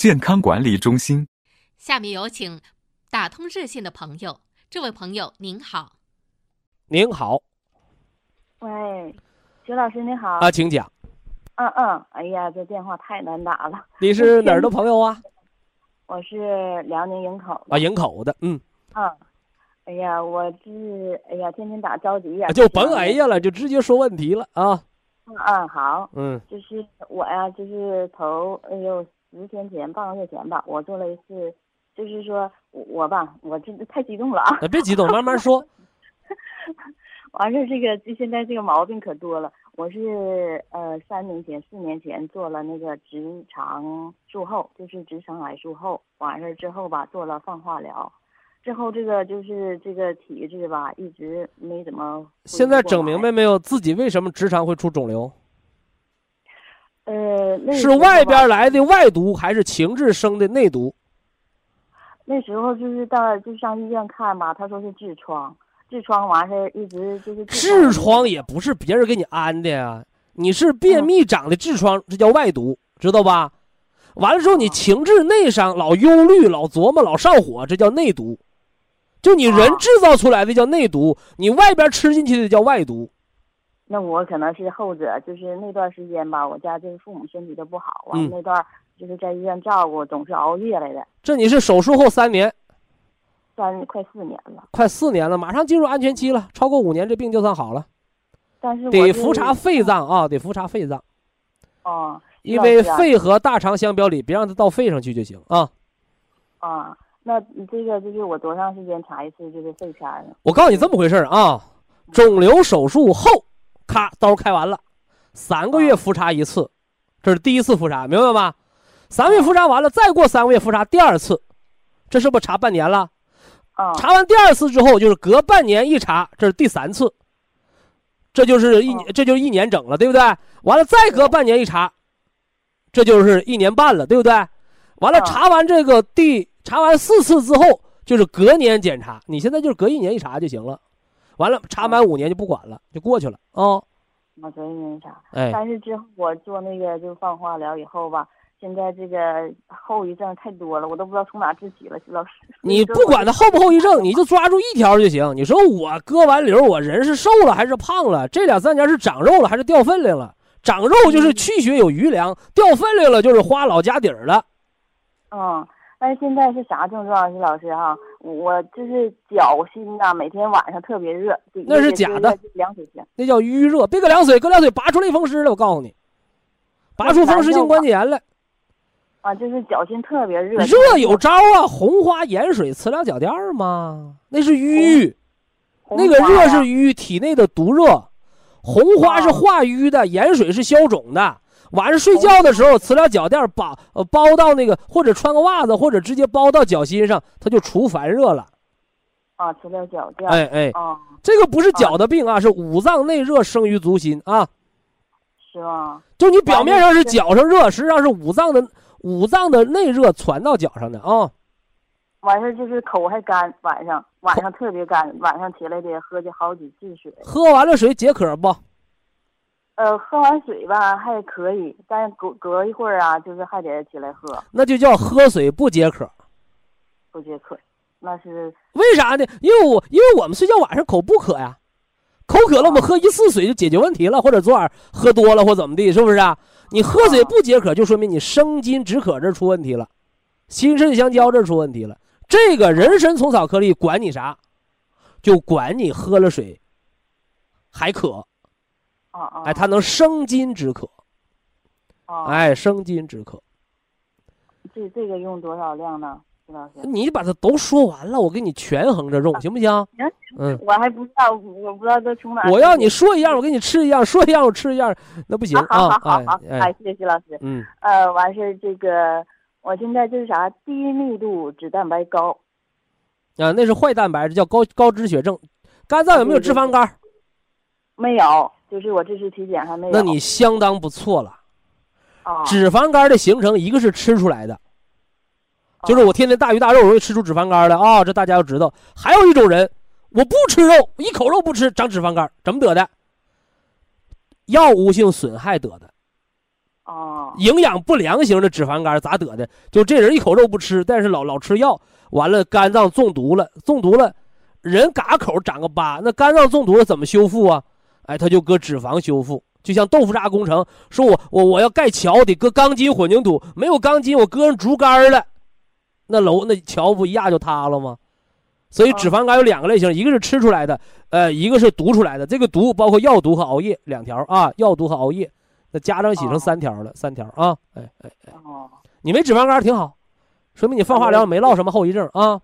[0.00, 1.28] 健康管理中心，
[1.76, 2.58] 下面有请
[3.10, 4.40] 打通热线的朋友。
[4.70, 5.92] 这位朋友您好，
[6.88, 7.42] 您好，
[8.60, 9.14] 喂，
[9.66, 10.90] 徐老师你好啊，请讲。
[11.56, 13.84] 嗯嗯，哎呀，这电话太难打了。
[13.98, 15.20] 你是哪儿的朋友啊？
[16.08, 18.58] 我是辽宁营口啊，营口的，嗯。
[18.94, 19.04] 嗯，
[19.84, 22.48] 哎呀，我这哎呀，天天打着急呀。
[22.52, 24.82] 就甭哎呀了，就直接说问题了啊。
[25.26, 26.08] 嗯嗯，好。
[26.14, 26.40] 嗯。
[26.50, 29.04] 就是我呀，就是头，哎呦。
[29.30, 31.54] 十天前，半个月前吧，我做了一次，
[31.94, 34.58] 就是说我吧，我真的太激动了啊！
[34.70, 35.64] 别激动，慢慢说。
[37.32, 39.52] 完事儿这个就现在这个毛病可多了。
[39.76, 46.00] 我是呃三年前、四年前做了那个直肠术后，就是直肠癌术后。
[46.18, 48.12] 完事之后吧，做了放化疗，
[48.64, 52.26] 之后这个就是这个体质吧，一直没怎么。
[52.46, 53.56] 现在整明白没有？
[53.60, 55.30] 自己为什么直肠会出肿瘤？
[57.04, 60.94] 呃，是外边来的外毒还是情志生的内毒？
[62.24, 65.56] 那时候就是到就上医院看嘛，他说是痔疮，
[65.90, 73.50] 痔疮完事儿一直就是痔疮也不是别人给你安的呀，你是便秘长的痔疮，这叫外毒，知道吧？
[74.14, 78.38] 完了之后你情志内伤，老忧虑、老琢磨、老上火，这叫内毒，
[79.22, 83.10] 就你人制造出来的叫内毒，你外边吃进去的叫外毒。
[83.92, 88.64] 那我可能是后者，就是那段时间吧，我家就是父母身体都不好，完那段
[88.96, 91.04] 就是在医院照顾，总是熬夜来的。
[91.24, 92.54] 这你是手术后三年，
[93.56, 97.84] 三快四年了，快四年了，马上进入安全期了，超过五年这病就算好了。
[98.60, 101.02] 但是得复查肺脏啊，得复查肺脏。
[101.82, 102.22] 哦。
[102.42, 105.68] 因为肺和大肠相表里，别让它到肺上去就行啊。
[106.60, 110.36] 啊，那你这个就是我多长时间查一次这个肺片呢？
[110.44, 111.60] 我告诉你这么回事啊，
[112.12, 113.44] 肿瘤手术后。
[113.90, 114.78] 咔，刀开完了，
[115.34, 116.70] 三个月复查一次，
[117.20, 118.54] 这是第一次复查，明白吗？
[119.08, 121.42] 三个月复查完了，再过三个月复查第二次，
[122.08, 123.10] 这是不是查半年了？
[123.98, 127.12] 查完第二次之后，就是隔半年一查，这是第三次，
[128.32, 130.20] 这就是一，这就是一年整了，对不对？
[130.62, 131.92] 完了再隔半年一查，
[132.92, 134.32] 这就是一年半了，对不对？
[134.96, 140.80] 完了查完这个第查完四次之后，就是隔年检查，你现在就是隔一年一查就行了。
[141.40, 143.80] 完了，查满五年就不管了，就过去了啊。
[144.34, 148.28] 那所以那啥，哎，但是之后我做那个就放化疗以后吧，
[148.60, 151.98] 现在这个后遗症太多了，我都不知道从哪治起了。
[152.04, 152.30] 徐老师，
[152.60, 155.34] 你不管它后不后遗症，你就抓住一条就行。
[155.34, 158.28] 你说我割完瘤，我人是瘦了还是胖了？
[158.28, 160.34] 这两三年是长肉了还是掉分量了？
[160.62, 164.44] 长肉就是气血有余粮，掉分量了就是花老家底儿了。
[165.30, 165.66] 嗯。
[166.02, 167.30] 但是现在是啥症状？
[167.30, 171.34] 徐老师哈，我就是脚心呐，每天晚上特别热。
[171.52, 173.02] 那是假的，凉水行。
[173.16, 175.50] 那叫淤热，别搁凉水，搁凉水拔出类风湿了。
[175.50, 175.94] 我告诉你，
[176.96, 178.20] 拔出风湿性关节炎了。
[179.22, 180.62] 啊，就是脚心特别热。
[180.64, 184.16] 热有招啊，红花盐水磁疗脚垫吗？
[184.28, 185.14] 那是淤，
[185.88, 188.04] 那个热是淤，体内的毒热。
[188.62, 191.39] 红花是化瘀的，盐水是消肿的。
[191.72, 198.46] 晚上睡觉的时候，磁疗脚垫包呃包到那个，或者穿个袜子，或者直接包到脚心上，它就除烦热了。
[199.36, 200.28] 啊，磁疗脚垫。
[200.30, 204.46] 哎哎，啊这个不是脚的病啊，是五脏内热生于足心啊。
[205.52, 206.02] 是吗？
[206.18, 208.66] 就你表面上是脚上热，实际上是五脏的
[209.00, 211.30] 五脏的内热传到脚上的啊。
[212.20, 217.10] 完事就是口还干，晚上晚上特别干，晚上起来得喝去好几次水。
[217.24, 218.54] 喝完了水解渴不？
[219.82, 224.38] 呃，喝完水吧还可以，但是隔隔一会儿啊，就是还得起来喝。
[224.50, 226.10] 那就叫喝水不解渴。
[227.10, 227.58] 不解渴，
[227.98, 229.24] 那是为啥呢？
[229.40, 231.56] 因为我因为我们睡觉晚上口不渴呀，
[232.26, 236.36] 口渴了我们喝一次水就解决问题了，或者昨晚喝多了或怎么地，是不是啊？
[236.72, 239.88] 你喝水不解渴，就说明你生津止渴这出问题了，
[240.48, 241.96] 心肾相交这出问题了。
[242.28, 244.36] 这个人参虫草颗粒管你啥？
[245.22, 246.60] 就管你喝了水
[247.70, 248.26] 还渴。
[249.10, 249.42] 啊啊！
[249.44, 250.88] 哎，它能生津止渴。
[252.06, 252.24] 哦。
[252.28, 253.40] 哎，生津止渴。
[254.74, 256.20] 这这个用多少量呢？
[256.46, 256.72] 徐老师？
[256.82, 259.70] 你把它都说完了，我给你权衡着用，行不行？
[259.96, 260.10] 行。
[260.38, 260.58] 嗯。
[260.62, 262.48] 我还不知道，我不知道都从哪。
[262.50, 264.94] 我要你说一样，我给你吃一样；说一样，我吃一样，
[265.26, 265.66] 那不行啊！
[265.70, 267.38] 好好好好，哎，谢谢徐老师。
[267.40, 267.64] 嗯。
[267.80, 269.24] 呃，完事这个。
[269.62, 272.30] 我现在就是啥低密度脂蛋白高，
[273.36, 275.38] 啊，那是坏蛋白，这叫高高脂血症。
[275.86, 276.96] 肝脏有没有脂肪肝？
[277.94, 279.92] 没有，就是我这次体检还没有。
[279.92, 281.36] 那你相当不错了。
[282.22, 284.60] 啊，脂肪肝的形成，一个是吃出来的，
[285.84, 288.72] 就是我天天大鱼大肉容易吃出脂肪肝来啊，这大家要知道。
[288.94, 289.68] 还有一种人，
[290.10, 292.86] 我不吃肉，一口肉不吃，长脂肪肝，怎么得的？
[294.46, 295.90] 药物性损害得的。
[296.84, 299.48] 哦，营养不良型的脂肪肝咋得的？
[299.72, 304.14] 就这人一口肉不吃，但是老老吃药，完了肝脏中毒了，中毒了，
[304.60, 307.62] 人嘎口长个疤，那肝脏中毒了怎么修复啊？
[308.10, 315.24] 哎，他就搁脂肪修复，就像豆腐渣工程，说我我我要盖桥得搁钢筋混凝土，没有钢筋我搁上竹竿了，
[316.08, 317.96] 那楼那桥不一压就塌了吗？
[318.68, 320.80] 所以脂肪肝有两个类型，一个是吃出来的，
[321.10, 322.26] 呃，一个是毒出来的。
[322.26, 325.30] 这个毒包括药毒和熬夜两条啊，药毒和熬夜。
[325.70, 327.56] 那家长写成三条了，三条啊！
[327.74, 328.32] 哎哎哎，
[329.02, 329.94] 你没脂肪肝挺好，
[330.54, 332.40] 说明你放化疗没落什么后遗症啊。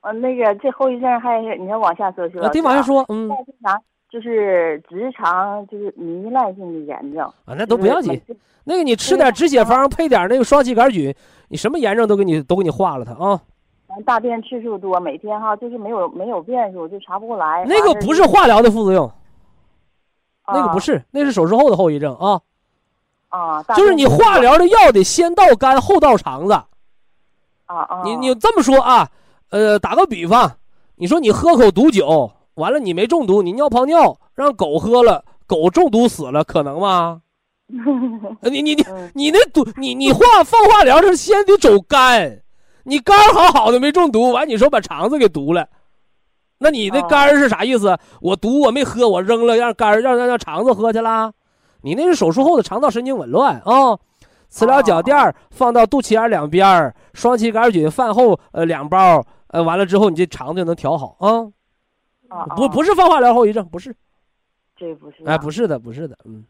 [0.00, 2.52] 呃，那个这后遗症还你要往下说，徐老师。
[2.54, 3.28] 得往下说，嗯。
[3.62, 3.78] 啥？
[4.12, 8.20] 就是直肠就是糜烂性的炎症啊，那都不要紧。
[8.62, 11.14] 那个你吃点止血方，配点那个双歧杆菌，
[11.48, 13.40] 你什么炎症都给你都给你化了它啊。
[13.88, 17.64] 咱大便次数多，每天哈就是没有没有变数，就查不过来。
[17.66, 19.10] 那个不是化疗的副作用。
[20.46, 22.40] 那个不是，那是手术后的后遗症啊。
[23.30, 26.52] 啊，就是你化疗的药得先到肝后到肠子。
[26.52, 28.02] 啊啊！
[28.04, 29.08] 你你这么说啊？
[29.48, 30.52] 呃，打个比方，
[30.96, 37.22] 你说你喝口毒酒，完了你没中毒，你尿泡尿让狗喝了，狗中毒死了，可能吗？
[38.42, 38.84] 你你你
[39.14, 42.42] 你那毒，你你化放化疗是先得走肝，
[42.84, 45.66] 你肝好好的没中毒，完你说把肠子给毒了。
[46.58, 47.98] 那你那肝是啥意思？
[48.20, 51.32] 我毒我没喝，我扔了，让肝让让让肠子喝去了。
[51.80, 53.98] 你那是手术后的肠道神经紊乱啊。
[54.48, 61.48] 磁疗脚垫放到肚脐眼两边双歧杆菌饭后呃两包，呃完了之后你这肠子就能调好啊。
[62.56, 63.94] 不不是放化疗后遗症，不是。
[64.76, 65.24] 这不是。
[65.24, 66.44] 哎，不是的，不是的，嗯。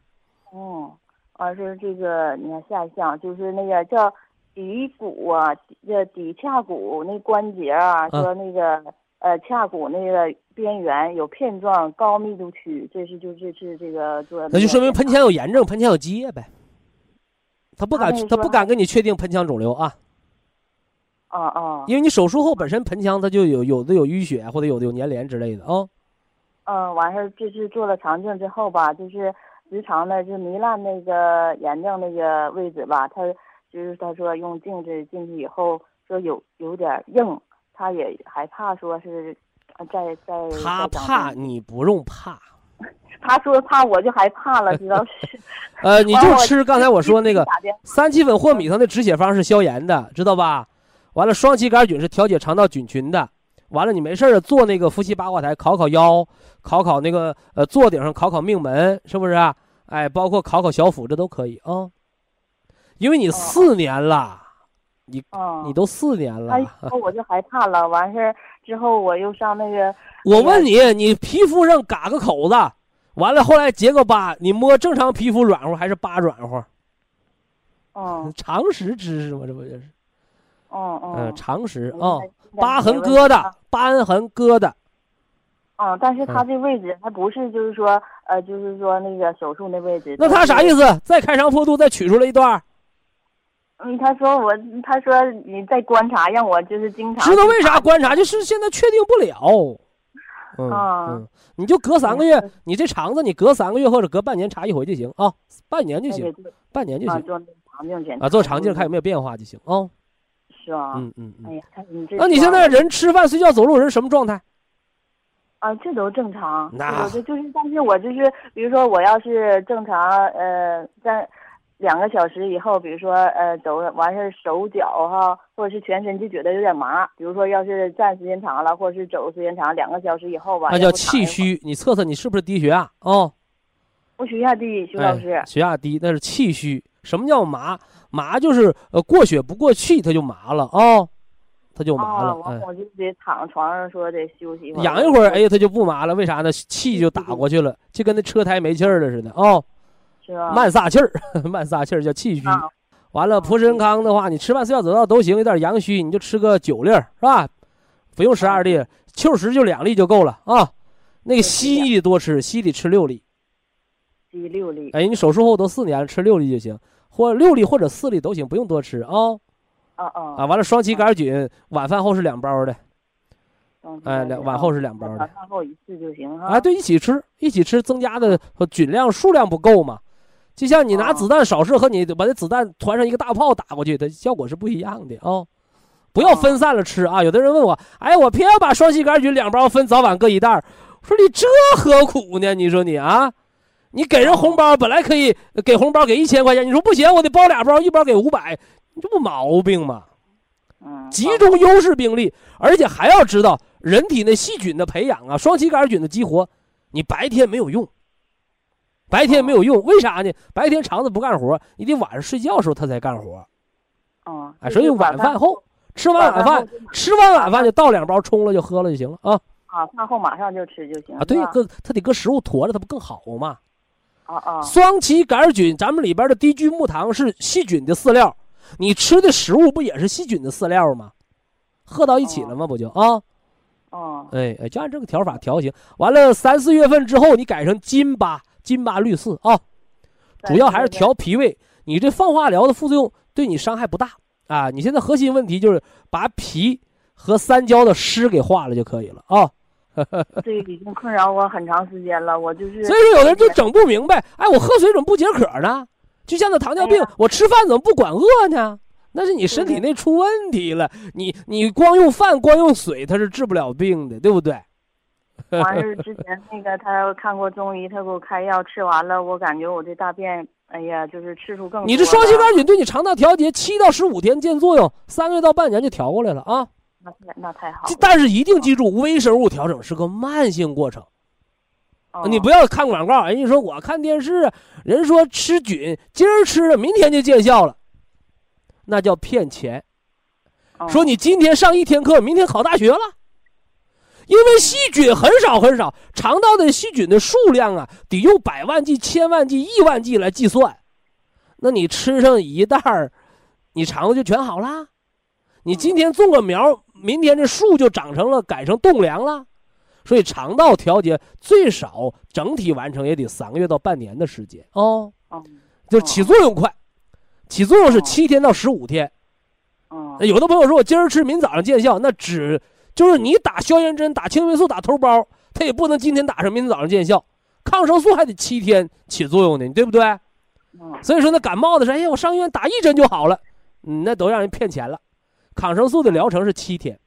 [0.51, 0.93] 哦，
[1.35, 4.12] 而是这个你看下一项就是那个叫
[4.55, 5.55] 骶骨啊，
[5.87, 8.83] 这骶髂骨那关节啊，说那个。
[9.24, 14.49] 呃，髂骨那个边缘有片状高密度区，这是就这是这个做。
[14.49, 16.45] 那就说明盆腔有炎症，盆腔有积液呗。
[17.76, 19.95] 他不敢，他不敢跟你确定盆腔肿瘤啊。
[21.33, 21.85] 啊啊。
[21.89, 25.85] 因为你手术后本身盆腔它就有有的有淤血或者有的有粘连之类的啊。
[26.64, 29.35] 嗯，完事儿这是做了肠镜之后吧，就是
[29.68, 33.22] 直肠的就糜烂那个炎症那个位置吧，他
[33.72, 37.41] 就是他说用镜子进去以后说有有点硬。
[37.74, 39.35] 他也害怕，说是
[39.91, 40.35] 在在。
[40.62, 42.39] 他怕你不用怕。
[43.20, 45.41] 他说怕，我就害怕了，知道是。
[45.83, 47.45] 呃，你就吃刚才我说那个
[47.83, 50.68] 三七粉或米汤的止血方是消炎的，知道吧？
[51.15, 53.29] 完了，双歧杆菌是调节肠道菌群的。
[53.69, 56.27] 完了，你没事儿做那个夫妻八卦台，考考腰，
[56.61, 59.35] 考考那个呃坐顶上考考命门，是不是？
[59.87, 61.91] 哎，包括考考小腹，这都可以啊。
[62.99, 64.41] 因为你四年了。
[65.05, 65.23] 你
[65.67, 66.65] 你都四年了，哎
[67.03, 67.87] 我就害怕了。
[67.89, 68.35] 完事儿
[68.65, 69.95] 之后，我又上那个。
[70.25, 72.55] 我问你，你皮肤上嘎个口子，
[73.15, 76.63] 完了后来结个疤，你摸正常皮肤软乎还是疤软乎？
[77.95, 79.83] 哦， 常识知识嘛，这不就是？
[80.75, 82.18] 嗯嗯，常识啊，
[82.57, 84.73] 疤痕疙瘩，疤痕疙瘩。
[85.77, 90.14] 嗯，但是它这位置，它不是就是说，呃，就是说那个手术那位置。
[90.18, 91.01] 那他啥意思？
[91.05, 92.62] 再开肠破肚，再取出来一段？
[93.79, 94.53] 嗯，他说我，
[94.85, 95.12] 他说
[95.45, 97.25] 你再观察，让我就是经常。
[97.25, 98.14] 知道为啥观察？
[98.14, 99.77] 就是现在确定不了。
[100.59, 105.33] 嗯啊嗯，你就隔三个月，你这肠子你隔三个月或者隔半年查一回就行啊，
[105.68, 106.33] 半年就行，
[106.70, 107.41] 半年就行做
[107.75, 109.89] 肠镜检查啊，做肠镜看有没有变化就行啊。
[110.65, 110.95] 是吧？
[110.97, 111.47] 嗯嗯嗯。
[111.51, 114.41] 哎呀，看你这那你现在人吃饭、睡觉、走路人什么状态？
[115.59, 116.71] 啊，这都正常。
[116.75, 121.29] 那这就是，但是我就是，比如说我要是正常，呃，在
[121.79, 127.07] 两个小时以后，比如说呃走完事儿手脚哈，或者是全身就觉得有点麻。
[127.17, 130.91] 比如说要是站时间长了，或者是走时间长，两个小时以后吧，那叫。
[130.91, 131.61] 气虚。
[131.63, 133.33] 你测测你是不是低血压哦？
[134.17, 135.31] 我血压低，徐老师。
[135.31, 136.83] 哎，血压低那是气虚。
[137.03, 137.79] 什么叫麻？
[138.13, 141.03] 麻就是呃过血不过气，它就麻了啊、
[141.75, 142.31] 它就麻啊，了。
[142.45, 144.85] 哎，完我就得躺床上说得休息一会儿。
[144.85, 146.15] 养一会儿，哎，它就不麻了。
[146.15, 146.53] 为啥呢？
[146.53, 149.61] 气就打过去了，就跟那车胎没气儿了似的啊、
[150.25, 150.53] 是啊？
[150.53, 151.11] 慢撒气儿，
[151.51, 152.47] 慢撒气儿叫气虚。
[152.47, 152.69] 啊
[153.13, 157.47] 完了，蒲参康的话，你吃饭睡觉走道都行，有点阳虚，你就吃个九粒儿，是吧？
[158.17, 158.83] 不用十二粒，
[159.13, 160.71] 秋实就两粒就够了啊。
[161.25, 163.23] 那个西医多吃，西得吃六粒。
[164.31, 164.89] 第六粒。
[164.93, 166.79] 哎，你手术后都四年了，吃六粒就行，
[167.13, 169.13] 或六粒或者四粒都行，不用多吃啊。
[169.95, 172.75] 啊啊啊，完了，双歧杆菌晚饭后是两包的，
[173.85, 175.29] 嗯哎，两晚后是两包的晚。
[175.29, 176.47] 饭后一次就行哈。
[176.47, 178.41] 啊，对，一起吃，一起吃，增加的
[178.71, 179.99] 菌量数量不够嘛。
[180.57, 185.45] 就像你拿哦子弹扫射和你把这子弹团上一个大炮打过去，它效果是不一样的啊、
[186.13, 187.23] 不要分散了吃啊！
[187.23, 190.65] 有的人问我，哎，我偏要把双歧杆菌两包分早晚各一袋儿，
[191.01, 191.47] 我说你这
[191.77, 192.55] 何苦呢？
[192.55, 193.33] 你说你啊，
[193.93, 198.59] 你给人红包本来可以给红包给一千块钱，你说不行，我得包俩包，一包给五百，
[198.95, 200.05] 你这不毛病吗？
[200.84, 206.49] 嗯，集中优势兵力，而且还要知道人体内细菌的培养啊，双歧杆菌的激活，
[206.90, 207.86] 你白天没有用，
[209.09, 210.32] 白天没有用，为啥呢？
[210.53, 213.47] 白天肠子不干活，你得晚上睡觉的时候它才干活，
[214.24, 215.62] 哦，哎，所以晚饭后
[215.95, 223.59] 吃完晚晚饭吃完晚饭就倒两包冲了就喝了就行了啊啊，饭后马上就吃就行啊，对搁它得搁食物坨着，它不更好吗？
[224.25, 228.35] 啊啊双歧杆菌，咱们里边的低聚木糖是细菌的饲料，
[228.79, 231.12] 你吃的食物不也是细菌的饲料吗？
[231.85, 232.66] 合到一起了吗？
[232.66, 233.20] 不就啊？
[233.91, 235.70] 哦哎哎，就按这个调法调行。
[235.99, 239.61] 完了，三四月份之后，你改成金巴金巴绿四啊，
[240.45, 241.59] 主要还是调脾胃。
[241.85, 244.12] 你这放化疗的副作用对你伤害不大
[244.47, 244.70] 啊。
[244.70, 246.81] 你现在核心问题就是把脾
[247.12, 249.51] 和三焦的湿给化了就可以了啊。
[250.45, 255.86] 这个已经困扰我很长时间了，我就是所以说，有的人就整不明白，哎，我喝水怎么不解渴呢？
[256.26, 258.78] 就像那糖尿病，哎我吃饭怎么不管饿呢？
[259.12, 260.90] 那是你身体内出问题了。
[261.12, 264.55] 你你光用饭光用水，它是治不了病的，对不对？
[265.51, 276.66] 完 事之前那个他看过中医，他给我开药，吃完了，我感觉我这大便，哎呀，就是次数更多你这双歧杆菌对你肠道调节七到十五天见作用，三个月到半年就调过来了啊。
[277.05, 281.03] 那太那太好了，但是一定记住，微生物调整是个慢性过程。
[282.12, 284.50] 哦你不要看广告，人家说我看电视，
[284.84, 287.76] 人说吃菌，今儿吃了，明天就见效了，
[288.84, 289.82] 那叫骗钱。
[290.78, 292.98] 哦说你今天上一天课，明天考大学了，
[294.26, 300.76] 因为细菌很少很少，肠道的细菌的数量啊，得用百万计、千万计、亿万计来计算。
[301.57, 303.11] 那你吃上一袋儿，
[303.72, 304.88] 你肠子就全好啦。
[305.65, 309.47] 你今天种个苗，明天这树就长成了，改成栋梁了。
[310.05, 315.45] 所以肠道调节最少整体完成也得三个月到半年的时间哦，哦
[315.89, 316.75] 就起作用快，
[317.49, 319.11] 起作用是七天到十五天。
[319.89, 322.61] 哦有的朋友说我今儿吃，明早上见效，那只
[322.97, 327.25] 就是你打消炎针、打青霉素、打头孢，它也不能今天打上，明天早上见效。
[327.63, 330.03] 抗生素还得七天起作用呢，你对不对？
[330.81, 333.39] 嗯所以说那感冒的时候，哎呀，我上医院打一针就好了，
[333.87, 334.99] 嗯，那都让人骗钱了。
[335.55, 336.98] 抗生素的疗程是七天，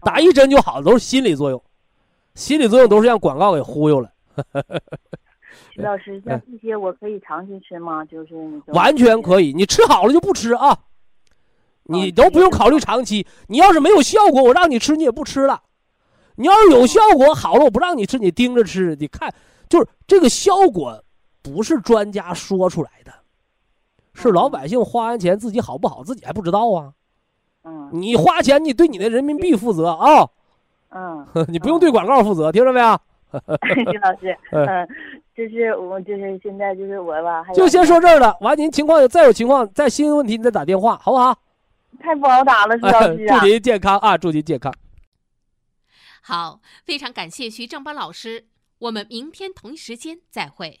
[0.00, 1.62] 打一针就好了，都是心理作用，
[2.34, 4.10] 心理作用都是让广告给忽悠了，
[5.74, 8.04] 徐老师，像这些我可以长期吃吗？
[8.04, 9.52] 就是你完全可以。
[9.52, 10.78] 你吃好了就不吃啊，
[11.84, 13.26] 你哦都不用考虑长期。
[13.48, 15.62] 你要是没有效果，我让你吃你也不吃了。
[16.36, 18.96] 你要是有效果好了，我不让你吃，你盯着吃。
[18.96, 19.32] 你看，
[19.68, 21.04] 就是这个效果
[21.42, 23.12] 不是专家说出来的，
[24.14, 26.92] 是老百姓花完钱自己好不好自己还不知道啊。
[27.64, 30.28] 嗯你花钱，你对你的人民币负责啊，
[30.90, 33.00] 嗯， 你不用对广告负责，听着没有？
[33.86, 34.88] 徐老师， 嗯嗯，
[35.34, 38.36] 就是我就是现在就是我吧，就先说这儿了。
[38.40, 41.38] 完，您情况有再有情况，再新问题你再打电话，好不好？
[42.00, 44.18] 太不好打了，徐老师啊祝，您健康啊！
[44.18, 44.72] 祝您健康。
[46.20, 48.46] 好，非常感谢徐正邦老师，
[48.78, 50.80] 我们明天同一时间再会。